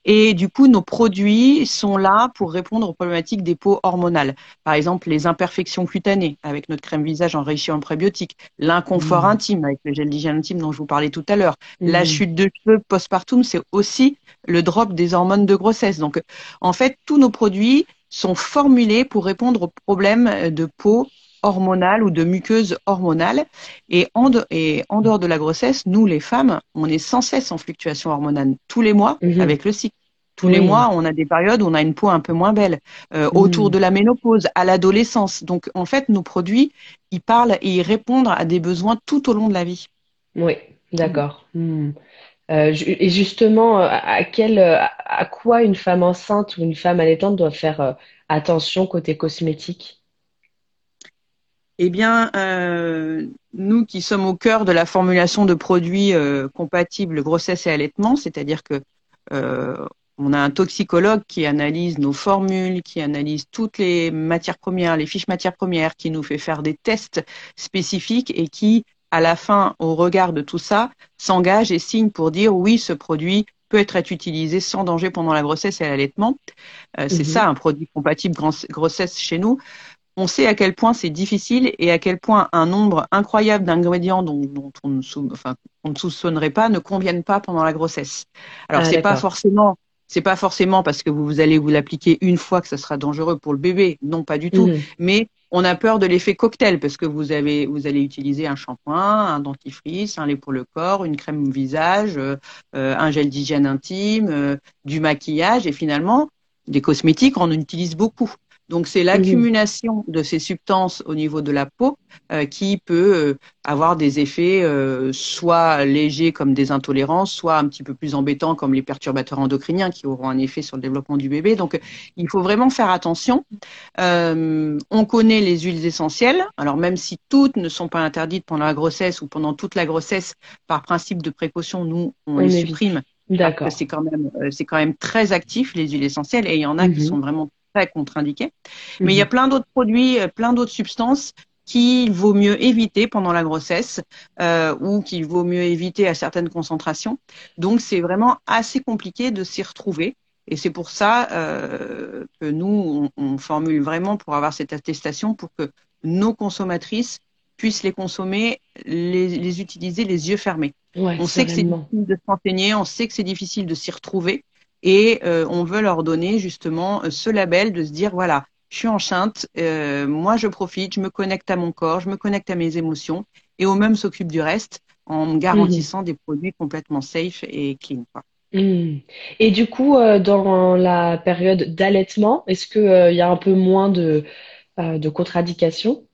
Et 0.04 0.34
du 0.34 0.50
coup, 0.50 0.66
nos 0.66 0.82
produits 0.82 1.64
sont 1.64 1.96
là 1.96 2.28
pour 2.34 2.52
répondre 2.52 2.90
aux 2.90 2.92
problématiques 2.92 3.42
des 3.42 3.54
peaux 3.54 3.78
hormonales. 3.84 4.34
Par 4.64 4.74
exemple, 4.74 5.08
les 5.08 5.26
imperfections 5.26 5.86
cutanées 5.86 6.36
avec 6.42 6.68
notre 6.68 6.82
crème 6.82 7.04
visage 7.04 7.36
enrichie 7.36 7.70
en 7.70 7.80
prébiotiques, 7.80 8.36
l'inconfort 8.58 9.22
mmh. 9.22 9.30
intime 9.30 9.64
avec 9.64 9.78
le 9.84 9.94
gel 9.94 10.10
d'hygiène 10.10 10.38
intime 10.38 10.58
dont 10.58 10.72
je 10.72 10.78
vous 10.78 10.86
parlais 10.86 11.10
tout 11.10 11.24
à 11.28 11.36
l'heure, 11.36 11.54
mmh. 11.80 11.88
la 11.88 12.04
chute 12.04 12.34
de 12.34 12.50
cheveux 12.52 12.80
postpartum, 12.80 13.44
c'est 13.44 13.62
aussi 13.72 14.18
le 14.46 14.62
drop 14.62 14.92
des 14.92 15.14
hormones 15.14 15.46
de 15.46 15.54
grossesse. 15.54 15.98
Donc, 15.98 16.20
en 16.60 16.72
fait, 16.72 16.98
tous 17.06 17.16
nos 17.16 17.30
produits 17.30 17.86
sont 18.10 18.34
formulés 18.34 19.04
pour 19.04 19.24
répondre 19.24 19.62
aux 19.62 19.72
problèmes 19.86 20.50
de 20.50 20.68
peau 20.76 21.06
hormonale 21.42 22.02
ou 22.02 22.10
de 22.10 22.24
muqueuse 22.24 22.78
hormonale. 22.86 23.44
Et 23.88 24.08
en, 24.14 24.30
et 24.50 24.84
en 24.88 25.00
dehors 25.00 25.18
de 25.18 25.26
la 25.26 25.38
grossesse, 25.38 25.86
nous, 25.86 26.06
les 26.06 26.20
femmes, 26.20 26.60
on 26.74 26.86
est 26.86 26.98
sans 26.98 27.20
cesse 27.20 27.52
en 27.52 27.58
fluctuation 27.58 28.10
hormonale 28.10 28.54
tous 28.68 28.82
les 28.82 28.92
mois 28.92 29.18
mhm. 29.22 29.40
avec 29.40 29.64
le 29.64 29.72
cycle. 29.72 29.96
Tous 30.36 30.48
les 30.48 30.60
mois, 30.60 30.90
on 30.92 31.06
a 31.06 31.14
des 31.14 31.24
périodes 31.24 31.62
où 31.62 31.66
on 31.66 31.72
a 31.72 31.80
une 31.80 31.94
peau 31.94 32.10
un 32.10 32.20
peu 32.20 32.34
moins 32.34 32.52
belle, 32.52 32.80
euh, 33.14 33.24
mhm. 33.24 33.36
autour 33.38 33.70
de 33.70 33.78
la 33.78 33.90
ménopause, 33.90 34.46
à 34.54 34.66
l'adolescence. 34.66 35.42
Donc, 35.42 35.70
en 35.74 35.86
fait, 35.86 36.10
nos 36.10 36.22
produits, 36.22 36.72
ils 37.10 37.22
parlent 37.22 37.56
et 37.62 37.76
ils 37.76 37.82
répondent 37.82 38.28
à 38.28 38.44
des 38.44 38.60
besoins 38.60 38.98
tout 39.06 39.30
au 39.30 39.32
long 39.32 39.48
de 39.48 39.54
la 39.54 39.64
vie. 39.64 39.86
Oui, 40.34 40.56
d'accord. 40.92 41.46
Hmm. 41.54 41.92
Euh, 42.50 42.74
et 42.86 43.08
justement, 43.08 43.78
à, 43.78 44.24
quel, 44.24 44.58
à 44.58 45.24
quoi 45.24 45.62
une 45.62 45.74
femme 45.74 46.02
enceinte 46.02 46.58
ou 46.58 46.62
une 46.62 46.76
femme 46.76 47.00
allaitante 47.00 47.36
doit 47.36 47.50
faire 47.50 47.80
euh, 47.80 47.92
attention 48.28 48.86
côté 48.86 49.16
cosmétique? 49.16 50.02
Eh 51.78 51.90
bien, 51.90 52.30
euh, 52.36 53.26
nous 53.52 53.84
qui 53.84 54.00
sommes 54.00 54.24
au 54.26 54.34
cœur 54.34 54.64
de 54.64 54.72
la 54.72 54.86
formulation 54.86 55.44
de 55.44 55.54
produits 55.54 56.14
euh, 56.14 56.48
compatibles 56.48 57.22
grossesse 57.22 57.66
et 57.66 57.70
allaitement, 57.70 58.16
c'est-à-dire 58.16 58.62
que 58.62 58.82
euh, 59.32 59.76
on 60.16 60.32
a 60.32 60.38
un 60.38 60.50
toxicologue 60.50 61.22
qui 61.28 61.44
analyse 61.44 61.98
nos 61.98 62.14
formules, 62.14 62.82
qui 62.82 63.02
analyse 63.02 63.44
toutes 63.50 63.76
les 63.76 64.10
matières 64.10 64.56
premières, 64.56 64.96
les 64.96 65.04
fiches 65.04 65.28
matières 65.28 65.54
premières, 65.54 65.96
qui 65.96 66.10
nous 66.10 66.22
fait 66.22 66.38
faire 66.38 66.62
des 66.62 66.74
tests 66.74 67.22
spécifiques 67.56 68.32
et 68.34 68.48
qui, 68.48 68.84
à 69.10 69.20
la 69.20 69.36
fin, 69.36 69.74
au 69.78 69.94
regard 69.94 70.32
de 70.32 70.40
tout 70.40 70.58
ça, 70.58 70.90
s'engage 71.18 71.70
et 71.72 71.78
signe 71.78 72.10
pour 72.10 72.30
dire 72.30 72.56
oui, 72.56 72.78
ce 72.78 72.94
produit 72.94 73.44
peut 73.68 73.78
être 73.78 73.96
utilisé 74.10 74.60
sans 74.60 74.84
danger 74.84 75.10
pendant 75.10 75.34
la 75.34 75.42
grossesse 75.42 75.80
et 75.82 75.84
l'allaitement. 75.84 76.38
C'est 76.96 77.18
mhm. 77.18 77.24
ça 77.24 77.48
un 77.48 77.54
produit 77.54 77.88
compatible 77.92 78.34
grossesse 78.70 79.18
chez 79.18 79.38
nous 79.38 79.58
on 80.16 80.26
sait 80.26 80.46
à 80.46 80.54
quel 80.54 80.74
point 80.74 80.94
c'est 80.94 81.10
difficile 81.10 81.72
et 81.78 81.90
à 81.90 81.98
quel 81.98 82.18
point 82.18 82.48
un 82.52 82.66
nombre 82.66 83.06
incroyable 83.10 83.64
d'ingrédients 83.64 84.22
dont, 84.22 84.72
on, 84.82 84.88
ne 84.88 85.02
soupçonnerait 85.02 86.50
pas 86.50 86.68
ne 86.68 86.78
conviennent 86.78 87.22
pas 87.22 87.40
pendant 87.40 87.62
la 87.62 87.72
grossesse. 87.72 88.24
Alors 88.68 88.82
ah, 88.82 88.84
c'est 88.86 89.02
pas 89.02 89.16
forcément 89.16 89.76
c'est 90.08 90.20
pas 90.20 90.36
forcément 90.36 90.82
parce 90.82 91.02
que 91.02 91.10
vous 91.10 91.40
allez 91.40 91.58
vous 91.58 91.68
l'appliquer 91.68 92.18
une 92.20 92.36
fois 92.36 92.60
que 92.60 92.68
ça 92.68 92.76
sera 92.76 92.96
dangereux 92.96 93.38
pour 93.38 93.52
le 93.52 93.58
bébé, 93.58 93.98
non 94.02 94.22
pas 94.22 94.38
du 94.38 94.50
tout, 94.50 94.68
mhm. 94.68 94.80
mais 94.98 95.28
on 95.50 95.64
a 95.64 95.74
peur 95.74 95.98
de 95.98 96.06
l'effet 96.06 96.34
cocktail 96.34 96.78
parce 96.80 96.96
que 96.96 97.06
vous 97.06 97.32
avez 97.32 97.66
vous 97.66 97.86
allez 97.86 98.02
utiliser 98.02 98.46
un 98.46 98.56
shampoing, 98.56 98.96
un 98.96 99.40
dentifrice, 99.40 100.18
un 100.18 100.26
lait 100.26 100.36
pour 100.36 100.52
le 100.52 100.64
corps, 100.64 101.04
une 101.04 101.16
crème 101.16 101.50
visage, 101.50 102.16
euh, 102.18 102.36
un 102.72 103.10
gel 103.10 103.28
d'hygiène 103.28 103.66
intime, 103.66 104.28
euh, 104.30 104.56
du 104.84 105.00
maquillage 105.00 105.66
et 105.66 105.72
finalement 105.72 106.28
des 106.68 106.80
cosmétiques 106.80 107.36
on 107.36 107.42
en 107.42 107.50
utilise 107.50 107.96
beaucoup. 107.96 108.32
Donc 108.68 108.88
c'est 108.88 109.04
l'accumulation 109.04 110.04
de 110.08 110.22
ces 110.24 110.40
substances 110.40 111.02
au 111.06 111.14
niveau 111.14 111.40
de 111.40 111.52
la 111.52 111.66
peau 111.66 111.98
euh, 112.32 112.46
qui 112.46 112.78
peut 112.78 113.14
euh, 113.14 113.38
avoir 113.62 113.96
des 113.96 114.18
effets 114.18 114.62
euh, 114.64 115.12
soit 115.12 115.84
légers 115.84 116.32
comme 116.32 116.52
des 116.52 116.72
intolérances, 116.72 117.30
soit 117.30 117.58
un 117.58 117.68
petit 117.68 117.84
peu 117.84 117.94
plus 117.94 118.16
embêtants 118.16 118.56
comme 118.56 118.74
les 118.74 118.82
perturbateurs 118.82 119.38
endocriniens 119.38 119.90
qui 119.90 120.06
auront 120.06 120.28
un 120.28 120.38
effet 120.38 120.62
sur 120.62 120.76
le 120.76 120.82
développement 120.82 121.16
du 121.16 121.28
bébé. 121.28 121.54
Donc 121.54 121.80
il 122.16 122.28
faut 122.28 122.42
vraiment 122.42 122.68
faire 122.68 122.90
attention. 122.90 123.44
on 123.98 125.04
connaît 125.08 125.40
les 125.40 125.60
huiles 125.60 125.86
essentielles. 125.86 126.44
Alors 126.56 126.76
même 126.76 126.96
si 126.96 127.18
toutes 127.28 127.56
ne 127.56 127.68
sont 127.68 127.86
pas 127.86 128.00
interdites 128.00 128.44
pendant 128.44 128.64
la 128.64 128.74
grossesse 128.74 129.22
ou 129.22 129.28
pendant 129.28 129.54
toute 129.54 129.76
la 129.76 129.86
grossesse, 129.86 130.34
par 130.66 130.82
principe 130.82 131.22
de 131.22 131.30
précaution, 131.30 131.84
nous 131.84 132.14
on, 132.26 132.38
les 132.38 132.66
supprime. 132.66 133.02
D'accord. 133.30 133.70
C'est 133.70 133.86
quand 133.86 134.02
même 134.02 134.30
c'est 134.50 134.64
quand 134.64 134.76
même 134.76 134.96
très 134.96 135.32
actif 135.32 135.74
les 135.74 135.88
huiles 135.88 136.04
essentielles 136.04 136.48
et 136.48 136.56
il 136.56 136.60
y 136.60 136.66
en 136.66 136.78
a 136.78 136.88
qui 136.88 137.00
mhm. 137.00 137.06
sont 137.06 137.18
vraiment 137.20 137.50
contre-indiqué. 137.84 138.52
Mais 139.00 139.12
il 139.12 139.16
y 139.16 139.20
a 139.20 139.24
mhm. 139.24 139.30
plein 139.30 139.48
d'autres 139.48 139.68
produits, 139.74 140.18
euh, 140.18 140.28
plein 140.28 140.54
d'autres 140.54 140.72
substances 140.72 141.32
qu'il 141.66 142.12
vaut 142.12 142.32
mieux 142.32 142.62
éviter 142.62 143.08
pendant 143.08 143.32
la 143.32 143.42
grossesse 143.42 144.00
euh, 144.40 144.74
ou 144.80 145.02
qu'il 145.02 145.26
vaut 145.26 145.44
mieux 145.44 145.62
éviter 145.62 146.08
à 146.08 146.14
certaines 146.14 146.48
concentrations. 146.48 147.18
Donc 147.58 147.80
c'est 147.80 148.00
vraiment 148.00 148.38
assez 148.46 148.80
compliqué 148.80 149.32
de 149.32 149.44
s'y 149.44 149.62
retrouver. 149.62 150.16
Et 150.48 150.56
c'est 150.56 150.70
pour 150.70 150.90
ça 150.90 151.28
euh, 151.32 152.24
que 152.40 152.46
nous, 152.48 153.08
on, 153.16 153.36
formule 153.36 153.82
vraiment 153.82 154.16
pour 154.16 154.36
avoir 154.36 154.52
cette 154.52 154.72
attestation 154.72 155.34
pour 155.34 155.48
que 155.58 155.70
nos 156.04 156.34
consommatrices 156.34 157.18
puissent 157.56 157.82
les 157.82 157.92
consommer, 157.92 158.60
les, 158.84 159.60
utiliser 159.60 160.04
les 160.04 160.30
yeux 160.30 160.36
fermés. 160.36 160.72
on 160.94 161.26
sait 161.26 161.46
que 161.46 161.50
c'est 161.50 161.64
difficile 161.64 162.06
de 162.06 162.16
s'enseigner, 162.26 162.74
on 162.74 162.84
sait 162.84 163.08
que 163.08 163.14
c'est 163.14 163.24
difficile 163.24 163.66
de 163.66 163.74
s'y 163.74 163.90
retrouver, 163.90 164.44
et 164.86 165.18
euh, 165.24 165.44
on 165.50 165.64
veut 165.64 165.80
leur 165.80 166.04
donner 166.04 166.38
justement 166.38 167.02
euh, 167.02 167.10
ce 167.10 167.28
label 167.28 167.72
de 167.72 167.82
se 167.82 167.90
dire 167.90 168.12
voilà, 168.12 168.46
je 168.70 168.78
suis 168.78 168.88
enceinte, 168.88 169.48
euh, 169.58 170.06
moi 170.06 170.36
je 170.36 170.46
profite, 170.46 170.94
je 170.94 171.00
me 171.00 171.10
connecte 171.10 171.50
à 171.50 171.56
mon 171.56 171.72
corps, 171.72 172.00
je 172.00 172.08
me 172.08 172.16
connecte 172.16 172.48
à 172.50 172.54
mes 172.54 172.76
émotions 172.76 173.24
et 173.58 173.66
au 173.66 173.74
même 173.74 173.96
s'occupe 173.96 174.30
du 174.30 174.40
reste 174.40 174.80
en 175.04 175.26
me 175.26 175.38
garantissant 175.38 176.02
des 176.02 176.14
produits 176.14 176.52
complètement 176.52 177.00
safe 177.00 177.44
et 177.48 177.76
clean. 177.76 178.04
Mmh. 178.52 178.98
Et 179.40 179.50
du 179.50 179.66
coup, 179.66 179.96
dans 180.20 180.76
la 180.76 181.18
période 181.18 181.74
d'allaitement, 181.74 182.44
est-ce 182.46 182.66
qu'il 182.66 183.14
y 183.14 183.20
a 183.20 183.28
un 183.28 183.36
peu 183.36 183.54
moins 183.54 183.88
de, 183.88 184.24
de 184.78 185.08
contre-indications 185.08 186.05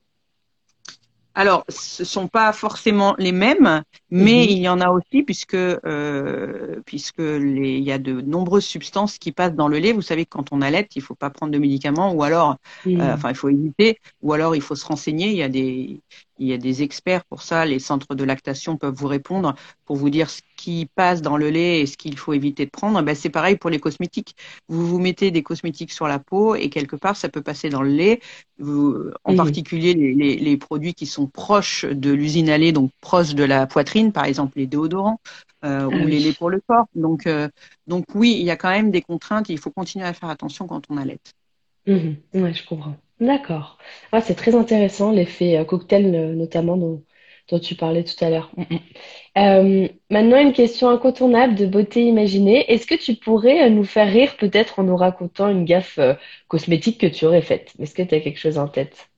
alors, 1.35 1.65
ce 1.69 2.05
sont 2.05 2.29
pas 2.29 2.53
forcément 2.53 3.15
les 3.19 3.33
mêmes, 3.33 3.83
mais 4.11 4.45
mhm. 4.45 4.51
il 4.51 4.59
y 4.59 4.69
en 4.69 4.81
a 4.81 4.91
aussi 4.91 5.23
puisque 5.23 5.55
euh, 5.55 6.81
puisque 6.85 7.19
les, 7.19 7.79
il 7.79 7.85
y 7.85 7.93
a 7.93 7.99
de 7.99 8.21
nombreuses 8.21 8.67
substances 8.67 9.19
qui 9.19 9.33
passent 9.33 9.55
dans 9.55 9.69
le 9.69 9.79
lait. 9.79 9.93
Vous 9.93 10.03
savez 10.03 10.25
que 10.25 10.31
quand 10.31 10.53
on 10.53 10.61
allait, 10.61 10.89
il 10.95 11.03
faut 11.03 11.15
pas 11.15 11.31
prendre 11.31 11.53
de 11.53 11.59
médicaments 11.59 12.13
ou 12.13 12.23
alors, 12.23 12.57
euh, 12.87 13.15
enfin, 13.15 13.31
il 13.31 13.35
faut 13.35 13.49
éviter, 13.49 13.99
ou 14.21 14.35
alors 14.35 14.55
il 14.55 14.63
faut 14.63 14.75
se 14.75 14.85
renseigner. 14.85 15.31
Il 15.31 15.37
y 15.37 15.43
a 15.43 15.49
des 15.49 16.01
il 16.43 16.49
y 16.49 16.53
a 16.53 16.59
des 16.59 16.83
experts 16.83 17.25
pour 17.25 17.43
ça. 17.43 17.65
Les 17.65 17.79
centres 17.79 18.15
de 18.15 18.25
lactation 18.25 18.77
peuvent 18.77 18.95
vous 18.95 19.07
répondre 19.07 19.55
pour 19.85 19.97
vous 19.97 20.11
dire 20.11 20.29
ce 20.29 20.41
qui 20.57 20.89
passe 20.95 21.23
dans 21.23 21.37
le 21.37 21.51
lait 21.51 21.81
et 21.81 21.87
ce 21.87 21.97
qu'il 21.97 22.19
faut 22.19 22.33
éviter 22.33 22.65
de 22.65 22.71
prendre. 22.71 23.01
Ben, 23.03 23.15
c'est 23.15 23.31
pareil 23.31 23.57
pour 23.57 23.71
les 23.71 23.79
cosmétiques. 23.79 24.35
Vous 24.69 24.87
vous 24.87 24.99
mettez 24.99 25.31
des 25.31 25.45
cosmétiques 25.45 25.93
sur 25.93 26.09
la 26.09 26.19
peau 26.19 26.57
et 26.57 26.69
quelque 26.69 26.97
part, 26.97 27.17
ça 27.17 27.29
peut 27.29 27.43
passer 27.43 27.69
dans 27.69 27.83
le 27.83 27.91
lait. 27.91 28.21
en 28.61 29.37
particulier, 29.37 29.95
les, 29.95 30.37
les, 30.37 30.57
produits 30.57 30.95
qui 30.95 31.07
sont 31.07 31.29
proches 31.29 31.85
de 31.85 32.11
l'usine 32.11 32.51
à 32.51 32.59
lait, 32.59 32.73
donc 32.73 32.91
proches 33.01 33.35
de 33.35 33.45
la 33.45 33.67
poitrine, 33.67 34.13
par 34.13 34.25
exemple 34.25 34.59
les 34.59 34.67
déodorants 34.67 35.21
euh, 35.65 35.87
ou 35.87 35.93
ah 35.93 36.05
les 36.05 36.19
laits 36.19 36.37
pour 36.37 36.51
le 36.51 36.61
corps. 36.67 36.87
Donc, 36.97 37.27
euh, 37.27 37.49
donc 37.87 38.07
oui, 38.15 38.37
il 38.39 38.45
y 38.45 38.51
a 38.51 38.57
quand 38.57 38.71
même 38.71 38.91
des 38.91 39.03
contraintes. 39.03 39.49
Et 39.49 39.53
il 39.53 39.59
faut 39.61 39.71
continuer 39.71 40.07
à 40.07 40.13
faire 40.13 40.29
attention 40.29 40.67
quand 40.67 40.83
on 40.91 40.97
allait. 40.97 41.19
Mmh. 41.87 42.15
Oui, 42.35 42.55
je 42.55 42.67
comprends. 42.67 42.97
D'accord. 43.23 43.79
Ah, 44.11 44.21
c'est 44.21 44.35
très 44.35 44.57
intéressant, 44.57 45.13
l'effet 45.13 45.57
euh, 45.57 45.65
cocktail 45.65 46.13
euh, 46.13 46.35
notamment 46.35 46.77
dont, 46.77 47.05
tu 47.63 47.77
parlais 47.77 48.03
tout 48.03 48.23
à 48.25 48.31
l'heure. 48.31 48.51
Mm, 48.57 48.63
mm. 48.63 48.79
Euh, 49.39 49.89
maintenant, 50.11 50.41
une 50.41 50.53
question 50.53 50.89
incontournable 50.89 51.55
de 51.55 51.67
beauté 51.67 52.03
imaginée. 52.03 52.65
Est-ce 52.73 52.85
que 52.85 52.97
tu 52.97 53.15
pourrais 53.15 53.71
nous 53.71 53.85
faire 53.85 54.09
rire 54.09 54.37
peut-être 54.37 54.81
en 54.81 54.83
nous 54.83 54.97
racontant 54.97 55.49
une 55.49 55.65
gaffe 55.65 56.01
cosmétique 56.49 57.01
que 57.01 57.07
tu 57.07 57.25
aurais 57.25 57.43
faite? 57.43 57.73
Est-ce 57.79 57.95
que 57.95 58.03
tu 58.03 58.15
as 58.15 58.21
quelque 58.21 58.41
chose 58.41 58.59
en 58.59 58.67
tête? 58.67 59.09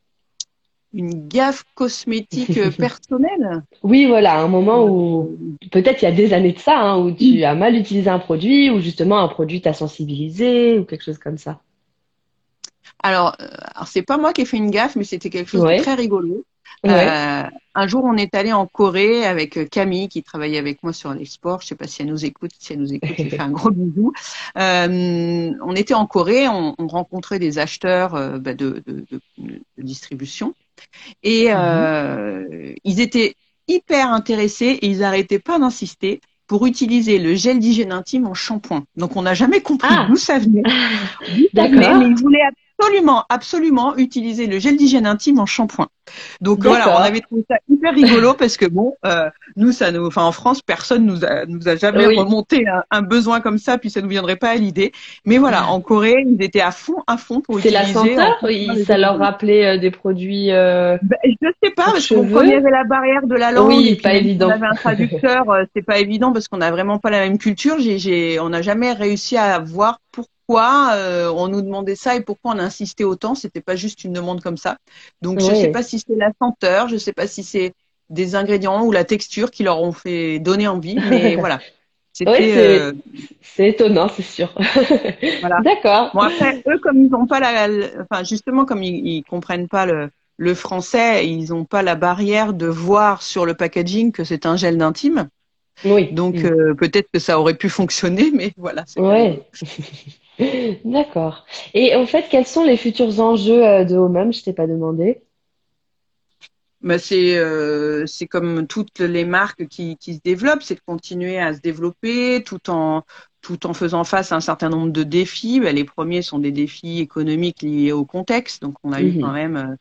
Une 0.93 1.27
gaffe 1.29 1.65
cosmétique 1.75 2.77
personnelle? 2.77 3.63
Oui, 3.83 4.05
voilà, 4.05 4.39
un 4.39 4.49
moment 4.49 4.85
où 4.85 5.39
peut-être 5.73 6.03
il 6.03 6.05
y 6.05 6.09
a 6.09 6.13
des 6.13 6.35
années 6.35 6.53
de 6.53 6.59
ça, 6.59 6.79
hein, 6.79 6.99
où 6.99 7.11
tu 7.11 7.43
as 7.43 7.55
mal 7.55 7.75
utilisé 7.75 8.11
un 8.11 8.19
produit 8.19 8.69
ou 8.69 8.81
justement 8.81 9.21
un 9.21 9.29
produit 9.29 9.63
t'a 9.63 9.73
sensibilisé 9.73 10.79
ou 10.79 10.85
quelque 10.85 11.05
chose 11.05 11.19
comme 11.19 11.39
ça. 11.39 11.61
Alors, 13.03 13.37
euh, 13.41 13.49
alors 13.75 13.89
c'est 13.89 14.03
pas 14.03 14.19
moi 14.19 14.33
qui 14.33 14.43
ai 14.43 14.45
fait 14.45 14.57
une 14.57 14.71
gaffe, 14.71 14.97
mais 14.97 15.05
c'était 15.05 15.31
quelque 15.31 15.51
chose 15.51 15.63
de 15.63 15.83
très 15.83 15.95
rigolo. 15.95 16.45
Euh, 16.87 17.43
un 17.75 17.87
jour, 17.87 18.05
on 18.05 18.17
est 18.17 18.35
allé 18.35 18.53
en 18.53 18.67
Corée 18.67 19.25
avec 19.25 19.57
euh, 19.57 19.67
Camille 19.67 20.09
qui 20.09 20.23
travaillait 20.23 20.59
avec 20.59 20.83
moi 20.83 20.93
sur 20.93 21.13
l'export. 21.15 21.61
Je 21.63 21.69
sais 21.69 21.75
pas 21.75 21.87
si 21.87 22.03
elle 22.03 22.09
nous 22.09 22.25
écoute. 22.25 22.53
Si 22.59 22.73
elle 22.73 22.81
nous 22.81 22.93
écoute, 22.93 23.15
je 23.19 23.29
fais 23.29 23.41
un 23.41 23.51
gros 23.51 23.71
bisou. 23.71 24.13
Euh, 24.57 25.51
on 25.65 25.75
était 25.75 25.95
en 25.95 26.07
Corée, 26.07 26.47
on, 26.49 26.75
on 26.79 26.87
rencontrait 26.87 27.39
des 27.39 27.59
acheteurs 27.59 28.15
euh, 28.15 28.39
bah, 28.39 28.55
de, 28.55 28.83
de, 28.87 29.05
de, 29.11 29.21
de, 29.39 29.83
distribution 29.83 30.55
et 31.23 31.53
mhm. 31.53 32.75
ils 32.85 33.01
étaient 33.01 33.35
hyper 33.67 34.13
intéressés 34.13 34.79
et 34.81 34.87
ils 34.87 34.99
n'arrêtaient 34.99 35.41
pas 35.41 35.59
d'insister 35.59 36.21
pour 36.47 36.67
utiliser 36.67 37.19
le 37.19 37.35
gel 37.35 37.59
d'hygiène 37.59 37.93
intime 37.93 38.27
en 38.27 38.35
shampoing. 38.35 38.85
Donc 38.97 39.17
on 39.17 39.23
n'a 39.23 39.35
jamais 39.35 39.61
compris 39.61 39.89
ah. 39.91 40.07
d'où 40.09 40.17
ça 40.17 40.39
venait. 40.39 40.63
D'accord. 41.53 41.99
Mais 41.99 42.07
ils 42.07 42.17
voulaient 42.17 42.43
absolument, 42.79 43.25
absolument 43.29 43.97
utiliser 43.97 44.47
le 44.47 44.59
gel 44.59 44.77
d'hygiène 44.77 45.07
intime 45.07 45.39
en 45.39 45.47
shampoing. 45.47 45.89
Donc 46.41 46.63
voilà, 46.63 46.99
on 46.99 47.03
avait 47.03 47.21
trouvé 47.21 47.45
ça 47.49 47.57
hyper 47.69 47.95
rigolo 47.95 48.35
parce 48.39 48.57
que 48.57 48.67
bon, 48.67 48.95
euh, 49.07 49.31
nous 49.57 49.73
ça 49.73 49.91
nous, 49.91 50.07
enfin 50.07 50.23
en 50.23 50.33
France, 50.33 50.61
personne 50.61 51.07
nous 51.07 51.25
a 51.25 51.47
nous 51.47 51.67
a 51.69 51.77
jamais 51.77 52.07
remonté 52.07 52.65
un, 52.91 53.03
besoin 53.03 53.41
comme 53.41 53.59
ça, 53.59 53.79
puis 53.79 53.91
ça 53.91 54.03
nous 54.03 54.09
viendrait 54.09 54.37
pas 54.37 54.51
à 54.51 54.55
l'idée. 54.57 54.93
Mais 55.25 55.39
voilà, 55.39 55.69
en 55.69 55.81
Corée, 55.81 56.25
ils 56.27 56.43
étaient 56.43 56.61
à 56.61 56.73
fond, 56.73 57.03
à 57.07 57.17
fond 57.17 57.41
pour 57.41 57.59
utiliser. 57.59 57.79
C'est 57.79 58.17
la 58.17 58.29
senteur, 58.35 58.87
ça 58.87 58.99
leur 58.99 59.19
rappelait 59.19 59.67
euh, 59.67 59.79
des 59.79 59.91
produits. 59.91 60.53
Euh, 60.53 60.99
ben, 61.03 61.17
je 61.25 61.49
sais 61.63 61.71
pas 61.71 61.85
parce 61.85 62.09
qu'on 62.09 62.37
avait 62.37 62.71
la 62.71 62.85
barrière 62.85 63.27
de 63.27 63.35
la 63.35 63.53
langue. 63.53 63.69
Oui, 63.69 63.89
et 63.89 63.97
pas 63.97 64.15
évident. 64.15 64.49
On 64.49 64.53
avait 64.53 64.67
un 64.67 64.75
traducteur, 64.75 65.51
euh, 65.51 65.65
c'est 65.75 65.85
pas 65.85 65.99
évident 65.99 66.33
parce 66.33 66.49
qu'on 66.49 66.61
a 66.61 66.71
vraiment 66.71 66.99
pas 66.99 67.11
la 67.11 67.21
même 67.21 67.39
culture. 67.39 67.77
J'ai, 67.79 68.39
on 68.41 68.51
n'a 68.51 68.63
jamais 68.63 68.93
réussi 68.93 69.37
à 69.37 69.59
voir 69.59 70.01
pourquoi 70.13 70.34
euh, 70.51 71.31
on 71.31 71.49
nous 71.49 71.63
demandait 71.63 71.97
ça 71.97 72.17
et 72.17 72.21
pourquoi 72.21 72.53
on 72.55 72.59
insistait 72.59 73.05
autant. 73.05 73.35
C'était 73.35 73.61
pas 73.61 73.77
juste 73.77 74.05
une 74.05 74.13
demande 74.13 74.43
comme 74.43 74.57
ça. 74.57 74.77
Donc 75.23 75.41
je 75.41 75.47
sais 75.47 75.71
pas 75.71 75.83
si 75.83 75.99
c'est 75.99 76.17
la 76.17 76.31
senteur, 76.41 76.89
je 76.89 76.97
sais 76.97 77.13
pas 77.13 77.27
si 77.27 77.43
c'est 77.43 77.73
des 78.11 78.35
ingrédients 78.35 78.85
ou 78.85 78.93
la 78.93 79.05
texture 79.05 79.51
qui 79.51 79.63
leur 79.63 79.81
ont 79.81 79.93
fait 79.93 80.39
donner 80.39 80.69
envie, 80.69 80.97
mais 81.09 81.37
voilà. 81.37 81.61
Euh, 82.23 82.93
c'est 83.43 83.71
étonnant, 83.71 84.09
c'est 84.09 84.23
sûr. 84.23 84.55
voilà. 85.41 85.61
D'accord. 85.65 86.11
Bon 86.15 86.21
après, 86.21 86.63
eux 86.69 86.79
comme 86.79 86.99
ils 86.99 87.11
n'ont 87.11 87.27
pas 87.27 87.41
la, 87.41 87.67
enfin 88.03 88.23
justement 88.23 88.65
comme 88.65 88.85
ils, 88.85 89.05
ils 89.05 89.25
comprennent 89.25 89.69
pas 89.69 89.85
le, 89.85 90.11
le 90.37 90.55
français, 90.55 91.27
ils 91.27 91.51
n'ont 91.51 91.65
pas 91.65 91.83
la 91.83 91.97
barrière 91.97 92.53
de 92.53 92.67
voir 92.67 93.23
sur 93.23 93.47
le 93.47 93.55
packaging 93.55 94.13
que 94.13 94.23
c'est 94.23 94.47
un 94.47 94.57
gel 94.57 94.79
d'intime. 94.79 95.29
Oui. 95.85 96.13
Donc 96.13 96.37
mm. 96.37 96.47
euh, 96.47 96.75
peut-être 96.75 97.09
que 97.13 97.19
ça 97.19 97.41
aurait 97.41 97.57
pu 97.57 97.69
fonctionner, 97.69 98.31
mais 98.33 98.53
voilà. 98.57 98.85
Ouais. 98.97 99.43
D'accord. 100.85 101.47
Et 101.75 101.95
en 101.95 102.07
fait, 102.07 102.27
quels 102.31 102.47
sont 102.47 102.65
les 102.65 102.77
futurs 102.77 103.21
enjeux 103.21 103.65
euh, 103.65 103.85
de 103.85 103.97
Homem 103.97 104.33
Je 104.33 104.43
t'ai 104.43 104.53
pas 104.53 104.67
demandé? 104.67 105.23
Bah 106.81 106.99
c'est 106.99 107.39
euh, 107.39 108.05
c'est 108.05 108.27
comme 108.27 108.67
toutes 108.67 108.99
les 109.01 109.25
marques 109.25 109.69
qui, 109.69 109.97
qui 109.97 110.15
se 110.17 110.21
développent, 110.23 110.63
c'est 110.63 110.75
de 110.75 110.83
continuer 110.87 111.39
à 111.39 111.55
se 111.55 111.61
développer 111.61 112.43
tout 112.45 112.69
en 112.69 113.05
tout 113.41 113.67
en 113.67 113.73
faisant 113.73 114.05
face 114.05 114.33
à 114.33 114.37
un 114.37 114.41
certain 114.41 114.69
nombre 114.69 114.93
de 114.93 115.03
défis. 115.03 115.61
Bah, 115.61 115.73
les 115.73 115.85
premiers 115.85 116.21
sont 116.21 116.39
des 116.39 116.53
défis 116.53 117.01
économiques 117.01 117.63
liés 117.63 117.93
au 117.93 118.05
contexte, 118.05 118.61
donc 118.61 118.75
on 118.85 118.93
a 118.93 119.01
eu 119.01 119.13
mm-hmm. 119.13 119.21
quand 119.23 119.33
même 119.33 119.77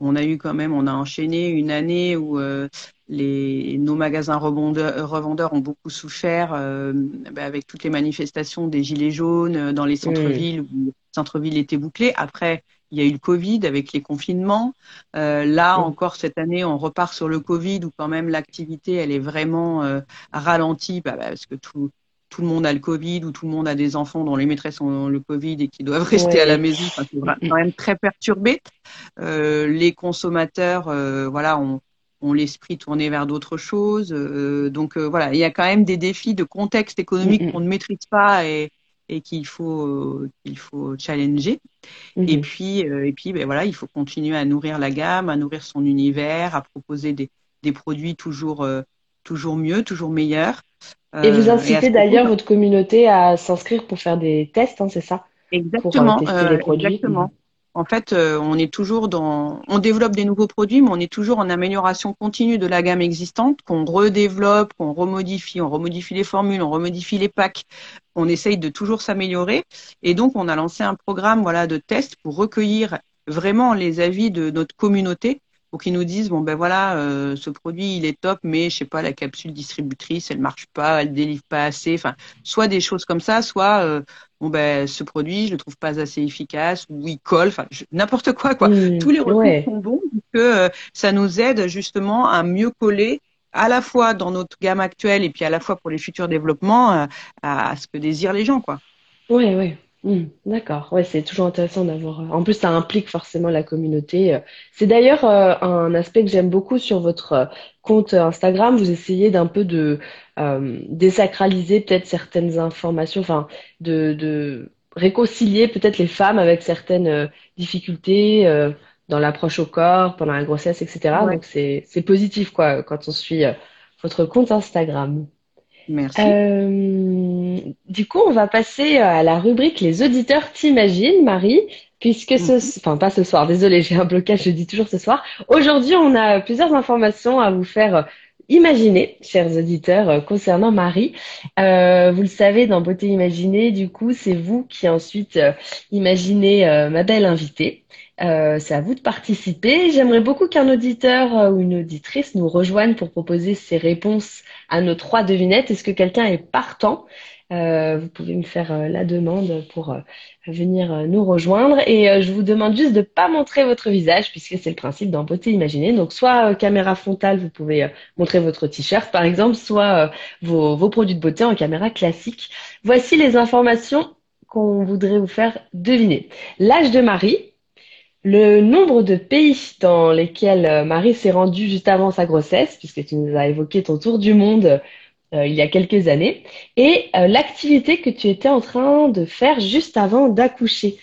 on 0.00 0.16
a 0.16 0.22
eu 0.22 0.38
quand 0.38 0.54
même, 0.54 0.72
on 0.72 0.86
a 0.86 0.92
enchaîné 0.92 1.48
une 1.48 1.70
année 1.70 2.16
où 2.16 2.38
euh, 2.38 2.68
les, 3.08 3.76
nos 3.78 3.94
magasins 3.94 4.36
revendeurs 4.36 5.52
ont 5.52 5.60
beaucoup 5.60 5.90
souffert 5.90 6.52
euh, 6.52 6.92
bah, 7.32 7.44
avec 7.44 7.66
toutes 7.66 7.84
les 7.84 7.90
manifestations 7.90 8.68
des 8.68 8.84
gilets 8.84 9.10
jaunes 9.10 9.56
euh, 9.56 9.72
dans 9.72 9.84
les 9.84 9.96
centres-villes 9.96 10.62
où 10.62 10.86
les 10.86 10.92
centres-villes 11.12 11.58
étaient 11.58 11.76
bouclés. 11.76 12.12
Après, 12.16 12.64
il 12.90 12.98
y 12.98 13.02
a 13.02 13.04
eu 13.04 13.12
le 13.12 13.18
Covid 13.18 13.60
avec 13.66 13.92
les 13.92 14.00
confinements. 14.00 14.72
là 15.14 15.78
encore 15.78 16.16
cette 16.16 16.38
année, 16.38 16.64
on 16.64 16.78
repart 16.78 17.12
sur 17.12 17.28
le 17.28 17.40
Covid 17.40 17.80
où 17.84 17.90
quand 17.96 18.08
même 18.08 18.28
l'activité 18.30 18.94
elle 18.94 19.12
est 19.12 19.18
vraiment 19.18 19.82
ralentie 20.32 21.02
bah, 21.02 21.12
bah, 21.18 21.28
parce 21.28 21.44
que 21.44 21.54
tout 21.54 21.90
tout 22.28 22.42
le 22.42 22.48
monde 22.48 22.66
a 22.66 22.72
le 22.72 22.78
Covid 22.78 23.24
ou 23.24 23.30
tout 23.30 23.46
le 23.46 23.52
monde 23.52 23.68
a 23.68 23.74
des 23.74 23.96
enfants 23.96 24.24
dont 24.24 24.36
les 24.36 24.46
maîtresses 24.46 24.80
ont 24.80 25.08
le 25.08 25.20
Covid 25.20 25.56
et 25.60 25.68
qui 25.68 25.82
doivent 25.82 26.02
rester 26.08 26.40
à 26.40 26.46
la 26.46 26.58
maison. 26.58 26.84
c'est 26.96 27.48
quand 27.48 27.56
même 27.56 27.72
très 27.72 27.96
perturbé. 27.96 28.60
Euh, 29.18 29.66
les 29.66 29.92
consommateurs, 29.92 30.88
euh, 30.88 31.28
voilà, 31.28 31.58
ont, 31.58 31.80
ont 32.20 32.32
l'esprit 32.32 32.78
tourné 32.78 33.10
vers 33.10 33.26
d'autres 33.26 33.56
choses. 33.56 34.12
Euh, 34.12 34.70
donc 34.70 34.96
euh, 34.96 35.08
voilà, 35.08 35.32
il 35.32 35.38
y 35.38 35.44
a 35.44 35.50
quand 35.50 35.64
même 35.64 35.84
des 35.84 35.96
défis 35.96 36.34
de 36.34 36.44
contexte 36.44 36.98
économique 36.98 37.52
qu'on 37.52 37.60
ne 37.60 37.68
maîtrise 37.68 38.06
pas 38.10 38.44
et, 38.44 38.70
et 39.08 39.20
qu'il 39.20 39.46
faut 39.46 40.22
qu'il 40.44 40.58
faut 40.58 40.96
challenger. 40.98 41.60
Et 42.16 42.20
mm-hmm. 42.20 42.40
puis 42.40 42.80
et 42.80 43.12
puis 43.12 43.32
ben 43.32 43.46
voilà, 43.46 43.64
il 43.64 43.74
faut 43.74 43.86
continuer 43.86 44.36
à 44.36 44.44
nourrir 44.44 44.78
la 44.78 44.90
gamme, 44.90 45.28
à 45.28 45.36
nourrir 45.36 45.62
son 45.62 45.84
univers, 45.84 46.54
à 46.54 46.62
proposer 46.62 47.12
des, 47.12 47.30
des 47.62 47.72
produits 47.72 48.16
toujours 48.16 48.66
toujours 49.24 49.56
mieux, 49.56 49.82
toujours 49.82 50.10
meilleurs. 50.10 50.62
Et 51.22 51.30
vous 51.30 51.48
euh, 51.48 51.52
incitez 51.52 51.90
d'ailleurs 51.90 52.26
votre 52.26 52.44
communauté 52.44 53.08
à 53.08 53.36
s'inscrire 53.36 53.86
pour 53.86 53.98
faire 53.98 54.18
des 54.18 54.50
tests, 54.52 54.80
hein, 54.80 54.88
c'est 54.90 55.00
ça? 55.00 55.24
Exactement. 55.52 56.18
Pour, 56.18 56.28
euh, 56.28 56.58
euh, 56.58 56.72
exactement. 56.74 57.32
En 57.78 57.84
fait, 57.84 58.12
on 58.12 58.58
est 58.58 58.72
toujours 58.72 59.08
dans, 59.08 59.62
on 59.68 59.78
développe 59.78 60.16
des 60.16 60.24
nouveaux 60.24 60.48
produits, 60.48 60.82
mais 60.82 60.90
on 60.90 60.98
est 60.98 61.12
toujours 61.12 61.38
en 61.38 61.48
amélioration 61.48 62.12
continue 62.12 62.58
de 62.58 62.66
la 62.66 62.82
gamme 62.82 63.00
existante, 63.00 63.62
qu'on 63.62 63.84
redéveloppe, 63.84 64.72
qu'on 64.74 64.92
remodifie, 64.92 65.60
on 65.60 65.70
remodifie 65.70 66.14
les 66.14 66.24
formules, 66.24 66.60
on 66.60 66.70
remodifie 66.70 67.18
les 67.18 67.28
packs, 67.28 67.66
on 68.16 68.26
essaye 68.26 68.58
de 68.58 68.68
toujours 68.68 69.00
s'améliorer. 69.00 69.62
Et 70.02 70.14
donc, 70.14 70.32
on 70.34 70.48
a 70.48 70.56
lancé 70.56 70.82
un 70.82 70.96
programme, 70.96 71.42
voilà, 71.42 71.68
de 71.68 71.76
tests 71.76 72.16
pour 72.16 72.34
recueillir 72.34 72.98
vraiment 73.28 73.74
les 73.74 74.00
avis 74.00 74.32
de 74.32 74.50
notre 74.50 74.74
communauté 74.74 75.40
pour 75.70 75.80
qu'ils 75.80 75.92
nous 75.92 76.04
disent 76.04 76.30
bon 76.30 76.40
ben 76.40 76.54
voilà 76.54 76.96
euh, 76.96 77.36
ce 77.36 77.50
produit 77.50 77.96
il 77.96 78.04
est 78.04 78.18
top 78.18 78.38
mais 78.42 78.70
je 78.70 78.78
sais 78.78 78.84
pas 78.84 79.02
la 79.02 79.12
capsule 79.12 79.52
distributrice 79.52 80.30
elle 80.30 80.40
marche 80.40 80.66
pas 80.72 81.02
elle 81.02 81.12
délivre 81.12 81.42
pas 81.48 81.64
assez. 81.64 81.94
Enfin 81.94 82.14
soit 82.42 82.68
des 82.68 82.80
choses 82.80 83.04
comme 83.04 83.20
ça 83.20 83.42
soit 83.42 83.84
euh, 83.84 84.02
bon 84.40 84.48
ben 84.48 84.86
ce 84.86 85.04
produit 85.04 85.46
je 85.46 85.52
le 85.52 85.58
trouve 85.58 85.76
pas 85.76 86.00
assez 86.00 86.22
efficace 86.22 86.86
ou 86.88 87.06
il 87.06 87.18
colle. 87.18 87.48
Enfin 87.48 87.66
n'importe 87.92 88.32
quoi 88.32 88.54
quoi. 88.54 88.68
Mmh, 88.68 88.98
tous 88.98 89.10
les 89.10 89.20
retours 89.20 89.64
sont 89.64 89.78
bons 89.78 90.00
que 90.32 90.38
euh, 90.38 90.68
ça 90.92 91.12
nous 91.12 91.40
aide 91.40 91.66
justement 91.66 92.28
à 92.28 92.42
mieux 92.42 92.70
coller 92.70 93.20
à 93.52 93.68
la 93.68 93.80
fois 93.80 94.14
dans 94.14 94.30
notre 94.30 94.56
gamme 94.60 94.80
actuelle 94.80 95.24
et 95.24 95.30
puis 95.30 95.44
à 95.44 95.50
la 95.50 95.60
fois 95.60 95.76
pour 95.76 95.90
les 95.90 95.98
futurs 95.98 96.28
développements 96.28 97.08
à, 97.42 97.76
ce 97.76 97.86
que 97.86 97.98
désirent 97.98 98.32
les 98.32 98.44
gens 98.44 98.60
quoi. 98.60 98.78
Ouais 99.28 99.54
ouais 99.54 99.78
Hmm, 100.04 100.26
d'accord, 100.46 100.92
ouais, 100.92 101.02
c'est 101.02 101.22
toujours 101.22 101.46
intéressant 101.46 101.84
d'avoir. 101.84 102.20
Euh, 102.20 102.28
en 102.28 102.44
plus, 102.44 102.54
ça 102.54 102.70
implique 102.70 103.08
forcément 103.08 103.48
la 103.50 103.64
communauté. 103.64 104.34
Euh. 104.34 104.38
C'est 104.72 104.86
d'ailleurs 104.86 105.24
euh, 105.24 105.54
un 105.60 105.92
aspect 105.94 106.22
que 106.24 106.30
j'aime 106.30 106.50
beaucoup 106.50 106.78
sur 106.78 107.00
votre 107.00 107.50
compte 107.82 108.14
Instagram. 108.14 108.76
Vous 108.76 108.90
essayez 108.90 109.30
d'un 109.30 109.46
peu 109.46 109.64
de 109.64 109.98
désacraliser 110.88 111.80
peut-être 111.80 112.06
certaines 112.06 112.58
informations, 112.60 113.22
enfin, 113.22 113.48
de, 113.80 114.12
de 114.12 114.70
réconcilier 114.94 115.66
peut-être 115.66 115.98
les 115.98 116.06
femmes 116.06 116.38
avec 116.38 116.62
certaines 116.62 117.28
difficultés 117.56 118.44
dans 119.08 119.18
l'approche 119.18 119.58
au 119.58 119.66
corps, 119.66 120.14
pendant 120.16 120.34
la 120.34 120.44
grossesse, 120.44 120.80
etc. 120.82 121.26
Donc 121.28 121.44
c'est 121.44 121.82
c'est 121.88 122.02
positif 122.02 122.52
quoi 122.52 122.84
quand 122.84 123.08
on 123.08 123.12
suit 123.12 123.42
votre 124.02 124.24
compte 124.26 124.52
Instagram. 124.52 125.26
Merci. 125.88 126.20
Euh, 126.20 127.58
du 127.88 128.06
coup, 128.06 128.20
on 128.26 128.32
va 128.32 128.46
passer 128.46 128.98
à 128.98 129.22
la 129.22 129.38
rubrique 129.38 129.80
Les 129.80 130.02
auditeurs 130.02 130.52
t'imaginent, 130.52 131.24
Marie, 131.24 131.60
puisque 132.00 132.38
ce, 132.38 132.52
mhm. 132.52 132.60
enfin 132.78 132.96
pas 132.96 133.10
ce 133.10 133.24
soir, 133.24 133.46
désolé, 133.46 133.82
j'ai 133.82 133.96
un 133.96 134.04
blocage, 134.04 134.44
je 134.44 134.50
dis 134.50 134.66
toujours 134.66 134.88
ce 134.88 134.98
soir. 134.98 135.24
Aujourd'hui, 135.48 135.94
on 135.94 136.14
a 136.14 136.40
plusieurs 136.40 136.74
informations 136.74 137.40
à 137.40 137.50
vous 137.50 137.64
faire 137.64 138.06
imaginer, 138.48 139.18
chers 139.22 139.56
auditeurs, 139.56 140.08
euh, 140.08 140.20
concernant 140.20 140.70
Marie. 140.72 141.14
Euh, 141.58 142.12
vous 142.12 142.22
le 142.22 142.28
savez, 142.28 142.66
dans 142.66 142.80
Beauté 142.80 143.06
Imaginée, 143.08 143.70
du 143.72 143.88
coup, 143.90 144.12
c'est 144.12 144.34
vous 144.34 144.64
qui 144.64 144.88
ensuite 144.88 145.38
imaginez 145.90 146.64
ma 146.90 147.02
belle 147.04 147.24
invitée. 147.24 147.84
Euh, 148.20 148.58
c'est 148.58 148.74
à 148.74 148.80
vous 148.80 148.94
de 148.94 149.00
participer. 149.00 149.90
J'aimerais 149.92 150.20
beaucoup 150.20 150.48
qu'un 150.48 150.68
auditeur 150.68 151.36
euh, 151.38 151.50
ou 151.50 151.60
une 151.60 151.76
auditrice 151.80 152.34
nous 152.34 152.48
rejoigne 152.48 152.94
pour 152.94 153.10
proposer 153.12 153.54
ses 153.54 153.76
réponses 153.76 154.42
à 154.68 154.80
nos 154.80 154.94
trois 154.96 155.22
devinettes. 155.22 155.70
Est-ce 155.70 155.84
que 155.84 155.90
quelqu'un 155.92 156.24
est 156.24 156.38
partant? 156.38 157.06
euh, 157.06 157.37
Vous 157.50 158.08
pouvez 158.08 158.34
me 158.36 158.42
faire 158.42 158.88
la 158.88 159.04
demande 159.04 159.64
pour 159.72 159.96
venir 160.46 161.06
nous 161.06 161.24
rejoindre. 161.24 161.78
Et 161.88 162.22
je 162.22 162.32
vous 162.32 162.42
demande 162.42 162.76
juste 162.76 162.92
de 162.92 162.98
ne 162.98 163.04
pas 163.04 163.28
montrer 163.28 163.64
votre 163.64 163.90
visage 163.90 164.30
puisque 164.30 164.58
c'est 164.58 164.70
le 164.70 164.76
principe 164.76 165.10
dans 165.10 165.24
Beauté 165.24 165.50
Imaginée. 165.52 165.92
Donc 165.94 166.12
soit 166.12 166.54
caméra 166.54 166.94
frontale, 166.94 167.38
vous 167.38 167.50
pouvez 167.50 167.88
montrer 168.16 168.40
votre 168.40 168.66
t-shirt 168.66 169.10
par 169.10 169.22
exemple, 169.22 169.54
soit 169.54 170.10
vos, 170.42 170.76
vos 170.76 170.90
produits 170.90 171.14
de 171.14 171.20
beauté 171.20 171.44
en 171.44 171.54
caméra 171.54 171.90
classique. 171.90 172.50
Voici 172.84 173.16
les 173.16 173.36
informations 173.36 174.14
qu'on 174.48 174.84
voudrait 174.84 175.18
vous 175.18 175.26
faire 175.26 175.58
deviner. 175.72 176.28
L'âge 176.58 176.90
de 176.90 177.00
Marie, 177.00 177.52
le 178.24 178.60
nombre 178.60 179.02
de 179.02 179.16
pays 179.16 179.56
dans 179.80 180.10
lesquels 180.12 180.66
euh, 180.66 180.84
Marie 180.84 181.14
s'est 181.14 181.30
rendue 181.30 181.68
juste 181.68 181.88
avant 181.88 182.10
sa 182.10 182.26
grossesse, 182.26 182.76
puisque 182.76 183.04
tu 183.06 183.14
nous 183.16 183.36
as 183.36 183.46
évoqué 183.48 183.82
ton 183.82 183.98
tour 183.98 184.18
du 184.18 184.34
monde 184.34 184.80
euh, 185.34 185.46
il 185.46 185.54
y 185.54 185.62
a 185.62 185.68
quelques 185.68 186.08
années, 186.08 186.44
et 186.76 187.10
euh, 187.16 187.26
l'activité 187.28 188.00
que 188.00 188.10
tu 188.10 188.28
étais 188.28 188.48
en 188.48 188.60
train 188.60 189.08
de 189.08 189.24
faire 189.24 189.60
juste 189.60 189.96
avant 189.96 190.28
d'accoucher. 190.28 190.98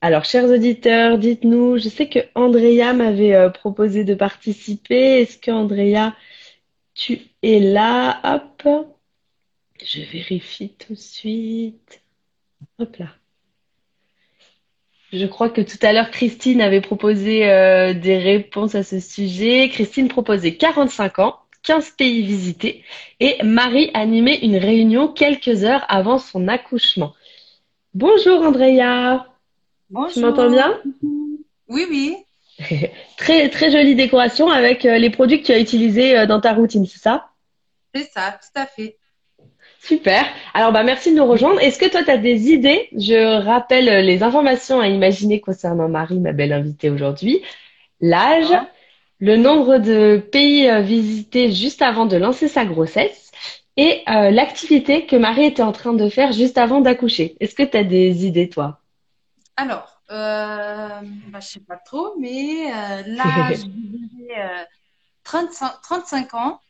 Alors, 0.00 0.24
chers 0.24 0.46
auditeurs, 0.46 1.18
dites-nous, 1.18 1.78
je 1.78 1.88
sais 1.88 2.08
que 2.08 2.20
Andrea 2.34 2.94
m'avait 2.94 3.50
proposé 3.52 4.04
de 4.04 4.14
participer. 4.14 5.20
Est-ce 5.20 5.36
que 5.38 5.50
Andrea, 5.50 6.14
tu 6.94 7.20
es 7.42 7.60
là? 7.60 8.20
Hop, 8.24 8.62
je 9.84 10.00
vérifie 10.02 10.70
tout 10.70 10.94
de 10.94 10.98
suite. 10.98 12.02
Hop 12.78 12.96
là. 12.96 13.08
Je 15.12 15.26
crois 15.26 15.50
que 15.50 15.60
tout 15.60 15.78
à 15.82 15.92
l'heure, 15.92 16.10
Christine 16.10 16.60
avait 16.60 16.80
proposé 16.80 17.48
euh, 17.50 17.94
des 17.94 18.18
réponses 18.18 18.76
à 18.76 18.84
ce 18.84 19.00
sujet. 19.00 19.68
Christine 19.68 20.08
proposait 20.08 20.54
45 20.54 21.18
ans, 21.18 21.39
15 21.62 21.90
pays 21.90 22.22
visités 22.22 22.84
et 23.20 23.42
Marie 23.42 23.90
animait 23.94 24.38
une 24.38 24.56
réunion 24.56 25.08
quelques 25.08 25.64
heures 25.64 25.84
avant 25.88 26.18
son 26.18 26.48
accouchement. 26.48 27.14
Bonjour 27.94 28.42
Andrea. 28.42 29.26
Bonjour. 29.90 30.12
Tu 30.12 30.20
m'entends 30.20 30.50
bien? 30.50 30.80
Oui, 31.68 31.86
oui. 31.90 32.16
très, 33.16 33.48
très 33.48 33.70
jolie 33.70 33.94
décoration 33.94 34.48
avec 34.48 34.84
euh, 34.84 34.98
les 34.98 35.10
produits 35.10 35.40
que 35.40 35.46
tu 35.46 35.52
as 35.52 35.58
utilisés 35.60 36.18
euh, 36.18 36.26
dans 36.26 36.40
ta 36.40 36.52
routine, 36.52 36.86
c'est 36.86 36.98
ça? 36.98 37.30
C'est 37.94 38.10
ça, 38.10 38.38
tout 38.40 38.60
à 38.60 38.66
fait. 38.66 38.96
Super. 39.82 40.24
Alors, 40.52 40.72
bah, 40.72 40.82
merci 40.82 41.12
de 41.12 41.16
nous 41.16 41.26
rejoindre. 41.26 41.60
Est-ce 41.60 41.78
que 41.78 41.88
toi, 41.88 42.04
tu 42.04 42.10
as 42.10 42.18
des 42.18 42.50
idées? 42.50 42.88
Je 42.92 43.42
rappelle 43.42 44.04
les 44.04 44.22
informations 44.22 44.78
à 44.78 44.88
imaginer 44.88 45.40
concernant 45.40 45.88
Marie, 45.88 46.20
ma 46.20 46.32
belle 46.32 46.52
invitée 46.52 46.90
aujourd'hui. 46.90 47.42
L'âge, 48.00 48.52
ah. 48.52 48.68
Le 49.20 49.36
nombre 49.36 49.78
de 49.78 50.18
pays 50.32 50.68
euh, 50.68 50.80
visités 50.80 51.52
juste 51.52 51.82
avant 51.82 52.06
de 52.06 52.16
lancer 52.16 52.48
sa 52.48 52.64
grossesse 52.64 53.30
et 53.76 54.02
euh, 54.08 54.30
l'activité 54.30 55.06
que 55.06 55.16
Marie 55.16 55.44
était 55.46 55.62
en 55.62 55.72
train 55.72 55.92
de 55.94 56.08
faire 56.08 56.32
juste 56.32 56.58
avant 56.58 56.80
d'accoucher. 56.80 57.36
Est-ce 57.40 57.54
que 57.54 57.62
tu 57.62 57.76
as 57.76 57.84
des 57.84 58.26
idées, 58.26 58.48
toi? 58.48 58.80
Alors, 59.56 60.02
euh, 60.10 61.00
bah, 61.28 61.40
je 61.40 61.46
sais 61.48 61.60
pas 61.60 61.76
trop, 61.76 62.16
mais 62.18 62.72
euh, 62.72 63.02
là, 63.06 63.52
je 63.54 63.62
dirais 63.66 64.62
euh, 64.62 64.64
35, 65.24 65.80
35 65.82 66.34
ans. 66.34 66.60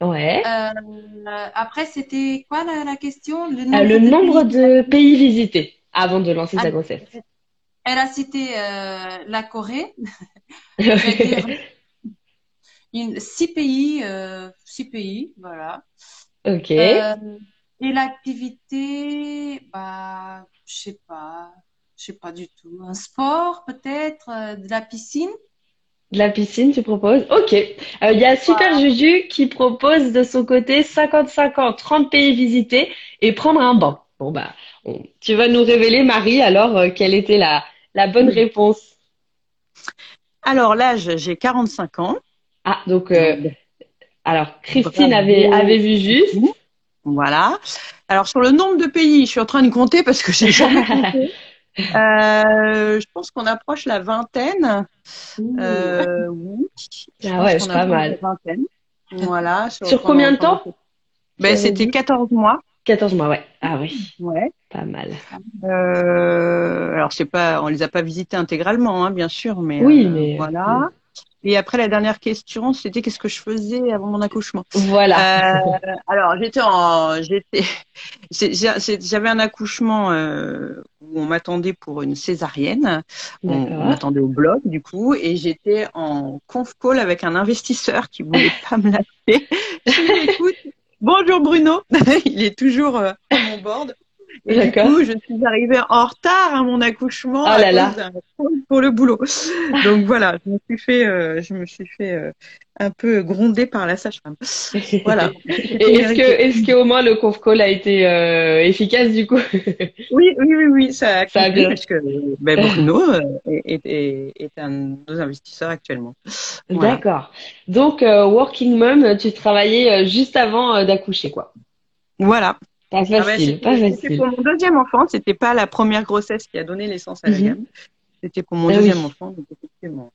Ouais. 0.00 0.54
Après, 1.54 1.86
c'était 1.86 2.44
quoi 2.48 2.64
la, 2.64 2.84
la 2.84 2.96
question? 2.96 3.50
Le 3.50 3.64
nombre 3.64 3.88
le 3.88 3.98
de 4.00 4.10
nombre 4.10 4.42
pays? 4.42 4.44
de 4.44 4.82
pays 4.82 5.16
visités 5.16 5.82
avant 5.92 6.20
de 6.20 6.30
lancer 6.32 6.58
sa 6.58 6.70
Alors, 6.70 6.70
grossesse. 6.70 7.22
elle 7.84 7.98
a 7.98 8.06
cité 8.06 8.52
la 9.26 9.42
Corée. 9.42 9.94
Dire 10.78 11.46
une, 12.92 13.20
six 13.20 13.48
pays, 13.48 14.02
euh, 14.04 14.50
six 14.64 14.90
pays, 14.90 15.32
voilà. 15.38 15.84
Ok. 16.44 16.70
Euh, 16.70 17.38
et 17.80 17.92
l'activité, 17.92 19.60
bah, 19.72 20.46
je 20.66 20.74
sais 20.74 20.98
pas, 21.06 21.52
je 21.96 22.06
sais 22.06 22.12
pas 22.14 22.32
du 22.32 22.48
tout. 22.48 22.80
Un 22.86 22.94
sport, 22.94 23.64
peut-être, 23.66 24.28
euh, 24.28 24.56
de 24.56 24.68
la 24.68 24.80
piscine? 24.80 25.30
De 26.12 26.18
la 26.18 26.28
piscine, 26.30 26.72
tu 26.72 26.82
proposes? 26.82 27.24
Ok. 27.30 27.52
Il 27.52 28.18
y 28.18 28.24
a 28.24 28.36
Super 28.36 28.72
Voilà. 28.72 28.80
Juju 28.80 29.28
qui 29.28 29.46
propose 29.46 30.12
de 30.12 30.24
son 30.24 30.44
côté 30.44 30.82
55 30.82 31.58
ans, 31.58 31.72
30 31.72 32.10
pays 32.10 32.34
visités 32.34 32.92
et 33.20 33.32
prendre 33.32 33.60
un 33.60 33.74
bain. 33.74 34.00
Bon, 34.18 34.32
bah, 34.32 34.52
on- 34.84 35.02
tu 35.20 35.34
vas 35.34 35.46
nous 35.48 35.62
révéler, 35.62 36.02
Marie, 36.02 36.42
alors, 36.42 36.92
quelle 36.94 37.14
était 37.14 37.38
la, 37.38 37.64
la 37.94 38.08
bonne 38.08 38.28
réponse? 38.28 38.96
Alors, 40.42 40.74
l'âge, 40.74 41.16
j'ai 41.16 41.36
45 41.36 41.98
ans. 41.98 42.16
Ah, 42.64 42.78
donc, 42.86 43.10
euh, 43.10 43.36
alors, 44.24 44.60
Christine 44.62 45.12
avait, 45.12 45.50
avait 45.52 45.78
vu 45.78 45.96
juste. 45.96 46.36
Voilà. 47.04 47.58
Alors, 48.08 48.26
sur 48.26 48.40
le 48.40 48.50
nombre 48.50 48.76
de 48.76 48.86
pays, 48.86 49.26
je 49.26 49.30
suis 49.30 49.40
en 49.40 49.46
train 49.46 49.62
de 49.62 49.70
compter 49.70 50.02
parce 50.02 50.22
que 50.22 50.32
j'ai 50.32 50.50
jamais 50.50 50.84
compté. 50.86 51.32
Euh, 51.78 53.00
je 53.00 53.06
pense 53.14 53.30
qu'on 53.30 53.46
approche 53.46 53.86
la 53.86 54.00
vingtaine. 54.00 54.86
Euh, 55.58 56.26
oui. 56.28 56.66
Je 57.20 57.28
Ah 57.28 57.44
ouais, 57.44 57.58
c'est 57.58 57.68
pas 57.68 57.86
mal. 57.86 58.18
la 58.20 58.28
vingtaine. 58.28 58.64
Voilà. 59.12 59.68
Sur 59.70 60.02
combien 60.02 60.32
de 60.32 60.36
temps? 60.36 60.62
Ben, 61.38 61.56
c'était 61.56 61.88
14 61.88 62.30
mois. 62.32 62.60
14 62.84 63.14
mois, 63.14 63.28
ouais. 63.28 63.44
Ah 63.60 63.78
oui, 63.80 64.14
Ouais. 64.18 64.50
pas 64.70 64.84
mal. 64.84 65.10
Euh, 65.64 66.92
alors 66.94 67.12
c'est 67.12 67.24
pas, 67.24 67.62
on 67.62 67.68
les 67.68 67.82
a 67.82 67.88
pas 67.88 68.02
visités 68.02 68.36
intégralement, 68.36 69.04
hein, 69.04 69.10
bien 69.10 69.28
sûr, 69.28 69.60
mais 69.60 69.84
Oui, 69.84 70.06
euh, 70.06 70.10
mais- 70.10 70.36
voilà. 70.36 70.90
Et 71.42 71.56
après 71.56 71.78
la 71.78 71.88
dernière 71.88 72.20
question, 72.20 72.74
c'était 72.74 73.00
qu'est-ce 73.00 73.18
que 73.18 73.28
je 73.28 73.40
faisais 73.40 73.92
avant 73.92 74.08
mon 74.08 74.20
accouchement? 74.20 74.64
Voilà. 74.74 75.62
Euh, 75.62 75.78
alors 76.06 76.36
j'étais 76.38 76.60
en, 76.62 77.22
j'étais, 77.22 77.62
j'avais 79.00 79.28
un 79.30 79.38
accouchement 79.38 80.12
euh, 80.12 80.82
où 81.00 81.18
on 81.18 81.24
m'attendait 81.24 81.72
pour 81.72 82.02
une 82.02 82.14
césarienne. 82.14 83.02
On, 83.42 83.84
m'attendait 83.86 84.20
au 84.20 84.26
bloc 84.26 84.60
du 84.66 84.82
coup, 84.82 85.14
et 85.14 85.36
j'étais 85.36 85.86
en 85.94 86.40
conf 86.46 86.74
call 86.78 86.98
avec 86.98 87.24
un 87.24 87.34
investisseur 87.34 88.10
qui 88.10 88.22
voulait 88.22 88.52
pas 88.68 88.76
me 88.76 88.90
lâcher. 88.90 89.48
Écoute, 89.86 90.56
bonjour 91.00 91.40
Bruno, 91.40 91.82
il 92.24 92.42
est 92.42 92.58
toujours 92.58 92.96
euh, 92.96 93.12
à 93.30 93.38
mon 93.38 93.60
board. 93.60 93.94
Et 94.46 94.58
du 94.60 94.72
coup, 94.72 95.02
je 95.04 95.12
suis 95.12 95.44
arrivée 95.46 95.78
en 95.88 96.06
retard 96.06 96.54
à 96.54 96.62
mon 96.62 96.80
accouchement 96.80 97.44
Oh 97.44 97.60
là 97.60 97.72
là. 97.72 97.94
call 98.38 98.46
pour 98.68 98.80
le 98.80 98.90
boulot. 98.90 99.18
Donc 99.84 100.04
voilà, 100.06 100.38
je 100.44 100.50
me 100.52 100.58
suis 100.68 100.78
fait, 100.78 101.06
euh, 101.06 101.42
je 101.42 101.54
me 101.54 101.66
suis 101.66 101.86
fait 101.86 102.12
euh, 102.12 102.32
un 102.78 102.90
peu 102.90 103.22
gronder 103.22 103.66
par 103.66 103.86
la 103.86 103.96
sage-femme. 103.96 104.36
Voilà. 105.04 105.30
Et 105.46 105.94
est-ce 105.94 106.14
que, 106.14 106.20
est-ce 106.20 106.64
qu'au 106.66 106.84
moins 106.84 107.02
le 107.02 107.16
conf 107.16 107.40
call 107.40 107.60
a 107.60 107.68
été 107.68 108.06
euh, 108.06 108.62
efficace 108.64 109.10
du 109.10 109.26
coup? 109.26 109.38
Oui, 110.12 110.34
oui, 110.38 110.54
oui, 110.56 110.66
oui, 110.66 110.92
ça 110.92 111.20
a 111.20 111.28
Ça 111.28 111.42
a 111.42 111.48
compté 111.48 111.60
bien. 111.60 111.68
parce 111.68 111.86
que 111.86 111.94
ben, 112.40 112.60
Bruno 112.60 113.00
est, 113.46 113.80
est, 113.84 114.32
est 114.36 114.58
un 114.58 114.70
de 114.70 114.96
nos 115.08 115.20
investisseurs 115.20 115.70
actuellement. 115.70 116.14
Voilà. 116.68 116.92
D'accord. 116.96 117.30
Donc, 117.68 118.00
working 118.02 118.76
mom, 118.76 119.16
tu 119.18 119.32
travaillais 119.32 120.06
juste 120.06 120.36
avant 120.36 120.84
d'accoucher, 120.84 121.30
quoi. 121.30 121.52
Voilà. 122.18 122.56
Pas 122.90 123.02
Ah 123.02 123.04
pas 123.18 123.22
facile. 123.24 123.60
pour 124.16 124.26
mon 124.26 124.42
deuxième 124.42 124.76
enfant, 124.76 125.06
c'était 125.08 125.34
pas 125.34 125.54
la 125.54 125.66
première 125.66 126.02
grossesse 126.04 126.46
qui 126.46 126.58
a 126.58 126.64
donné 126.64 126.88
naissance 126.88 127.22
à 127.24 127.30
la 127.30 127.38
Mhm. 127.38 127.44
gamme. 127.44 127.64
C'était 128.22 128.42
pour 128.42 128.56
mon 128.56 128.68
Ah 128.68 128.72
deuxième 128.74 128.98
oui. 128.98 129.04
enfant, 129.04 129.30
donc 129.30 129.46
effectivement, 129.50 130.12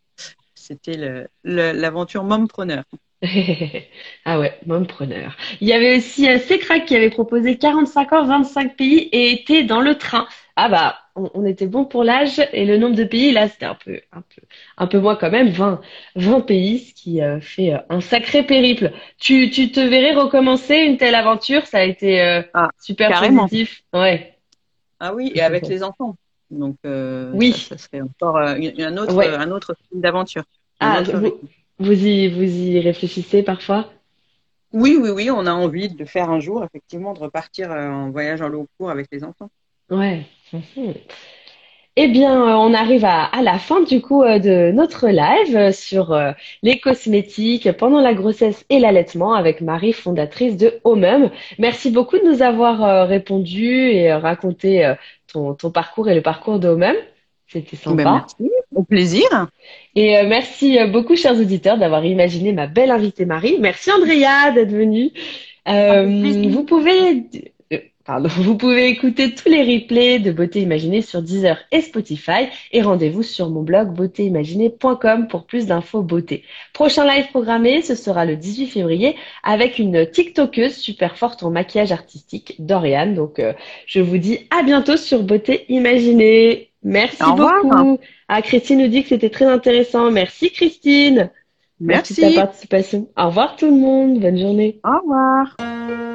c'était 0.55 1.27
l'aventure 1.43 2.23
mompreneur. 2.23 2.83
Ah 4.25 4.39
ouais, 4.39 4.59
mompreneur. 4.65 5.35
Il 5.61 5.67
y 5.67 5.73
avait 5.73 5.97
aussi 5.97 6.29
euh, 6.29 6.39
Secrac 6.39 6.85
qui 6.85 6.95
avait 6.95 7.09
proposé 7.09 7.57
45 7.57 8.13
ans, 8.13 8.25
25 8.25 8.75
pays 8.75 9.09
et 9.11 9.31
était 9.31 9.63
dans 9.63 9.81
le 9.81 9.97
train. 9.97 10.27
Ah 10.55 10.69
bah, 10.69 10.99
on, 11.15 11.29
on 11.33 11.45
était 11.45 11.67
bon 11.67 11.85
pour 11.85 12.03
l'âge 12.03 12.41
et 12.53 12.65
le 12.65 12.77
nombre 12.77 12.95
de 12.95 13.03
pays, 13.03 13.31
là, 13.31 13.47
c'était 13.47 13.65
un 13.65 13.75
peu, 13.75 13.99
un 14.11 14.21
peu, 14.21 14.41
un 14.77 14.87
peu 14.87 14.99
moins 14.99 15.15
quand 15.15 15.31
même, 15.31 15.49
20, 15.49 15.81
20 16.15 16.41
pays, 16.41 16.79
ce 16.79 16.93
qui 16.93 17.21
euh, 17.21 17.39
fait 17.41 17.73
euh, 17.73 17.79
un 17.89 18.01
sacré 18.01 18.43
périple. 18.43 18.91
Tu, 19.19 19.49
tu 19.49 19.71
te 19.71 19.79
verrais 19.79 20.13
recommencer 20.13 20.75
une 20.77 20.97
telle 20.97 21.15
aventure? 21.15 21.65
Ça 21.67 21.79
a 21.79 21.83
été 21.83 22.21
euh, 22.21 22.41
Ah, 22.53 22.69
super 22.81 23.09
carrément. 23.11 23.47
positif. 23.47 23.83
Ouais. 23.93 24.35
Ah 24.99 25.13
oui, 25.13 25.31
et 25.35 25.41
avec 25.41 25.67
les 25.67 25.83
enfants. 25.83 26.15
Donc 26.51 26.77
euh, 26.85 27.33
Oui. 27.33 27.51
ça, 27.51 27.57
ça 27.57 27.77
serait 27.77 28.01
encore 28.01 28.37
euh, 28.37 28.55
un 28.79 28.97
autre, 28.97 29.15
Ouais. 29.15 29.27
un 29.27 29.51
autre 29.51 29.75
film 29.89 30.01
d'aventure. 30.01 30.43
Ah, 30.79 31.01
autre 31.01 31.17
vous, 31.79 31.93
y, 32.05 32.27
vous 32.29 32.43
y 32.43 32.79
réfléchissez 32.79 33.43
parfois? 33.43 33.89
Oui, 34.71 34.97
oui, 35.01 35.09
oui, 35.09 35.29
on 35.31 35.45
a 35.45 35.53
envie 35.53 35.89
de 35.89 35.97
le 35.97 36.05
faire 36.05 36.29
un 36.29 36.39
jour, 36.39 36.63
effectivement, 36.63 37.13
de 37.13 37.19
repartir 37.19 37.71
en 37.71 38.09
voyage 38.11 38.41
en 38.41 38.49
long 38.49 38.67
cours 38.77 38.89
avec 38.89 39.07
les 39.11 39.23
enfants. 39.23 39.49
Ouais. 39.89 40.25
Mhm. 40.53 40.93
Eh 41.97 42.07
bien, 42.09 42.33
euh, 42.49 42.53
on 42.55 42.73
arrive 42.73 43.05
à, 43.05 43.23
à 43.23 43.41
la 43.41 43.57
fin 43.57 43.81
du 43.81 44.01
coup 44.01 44.21
euh, 44.21 44.37
de 44.37 44.71
notre 44.73 45.07
live 45.07 45.55
euh, 45.55 45.71
sur 45.71 46.17
les 46.61 46.79
cosmétiques 46.79 47.71
pendant 47.73 48.01
la 48.01 48.13
grossesse 48.13 48.65
et 48.69 48.79
l'allaitement 48.79 49.33
avec 49.33 49.61
Marie, 49.61 49.93
fondatrice 49.93 50.57
de 50.57 50.79
Homem. 50.83 51.29
Merci 51.57 51.91
beaucoup 51.91 52.17
de 52.17 52.23
nous 52.25 52.41
avoir 52.41 53.07
répondu 53.07 53.65
et 53.91 54.13
raconté 54.13 54.93
ton, 55.31 55.53
ton 55.53 55.71
parcours 55.71 56.09
et 56.09 56.15
le 56.15 56.21
parcours 56.21 56.59
de 56.59 56.67
Homem. 56.67 56.95
C'était 57.47 57.77
Ben, 57.85 58.03
sympa. 58.03 58.11
merci, 58.11 58.51
au 58.73 58.83
plaisir. 58.83 59.47
Et 59.95 60.17
euh, 60.17 60.27
merci 60.27 60.77
beaucoup, 60.91 61.15
chers 61.15 61.39
auditeurs, 61.39 61.77
d'avoir 61.77 62.03
imaginé 62.03 62.51
ma 62.51 62.67
belle 62.67 62.91
invitée 62.91 63.25
Marie. 63.25 63.57
Merci 63.59 63.91
Andrea 63.91 64.51
d'être 64.53 64.71
venue. 64.71 65.11
Euh, 65.67 66.49
vous 66.49 66.63
pouvez, 66.63 67.23
pardon, 68.05 68.29
vous 68.37 68.55
pouvez 68.55 68.87
écouter 68.87 69.33
tous 69.33 69.49
les 69.49 69.61
replays 69.61 70.19
de 70.19 70.31
Beauté 70.31 70.61
Imaginée 70.61 71.01
sur 71.01 71.21
Deezer 71.21 71.57
et 71.71 71.81
Spotify. 71.81 72.47
Et 72.71 72.81
rendez-vous 72.81 73.23
sur 73.23 73.49
mon 73.49 73.63
blog 73.63 73.93
beautéimaginée.com 73.93 75.27
pour 75.27 75.45
plus 75.45 75.67
d'infos 75.67 76.01
beauté. 76.01 76.43
Prochain 76.73 77.05
live 77.05 77.27
programmé, 77.29 77.81
ce 77.81 77.95
sera 77.95 78.25
le 78.25 78.35
18 78.35 78.67
février 78.67 79.15
avec 79.43 79.79
une 79.79 80.05
TikTokeuse 80.09 80.75
super 80.75 81.17
forte 81.17 81.43
en 81.43 81.51
maquillage 81.51 81.91
artistique, 81.91 82.55
Dorian. 82.59 83.07
Donc, 83.07 83.39
euh, 83.39 83.53
je 83.87 83.99
vous 83.99 84.17
dis 84.17 84.47
à 84.57 84.63
bientôt 84.63 84.97
sur 84.97 85.23
Beauté 85.23 85.65
Imaginée. 85.69 86.71
Merci 86.83 87.23
Au 87.23 87.33
beaucoup. 87.33 87.99
Ah, 88.27 88.41
Christine 88.41 88.79
nous 88.79 88.87
dit 88.87 89.03
que 89.03 89.09
c'était 89.09 89.29
très 89.29 89.45
intéressant. 89.45 90.11
Merci 90.11 90.51
Christine. 90.51 91.31
Merci 91.79 92.13
de 92.13 92.21
ta 92.21 92.25
Merci. 92.27 92.39
participation. 92.39 93.09
Au 93.17 93.27
revoir 93.27 93.55
tout 93.55 93.65
le 93.65 93.73
monde. 93.73 94.19
Bonne 94.19 94.37
journée. 94.37 94.79
Au 94.83 94.99
revoir. 95.01 96.14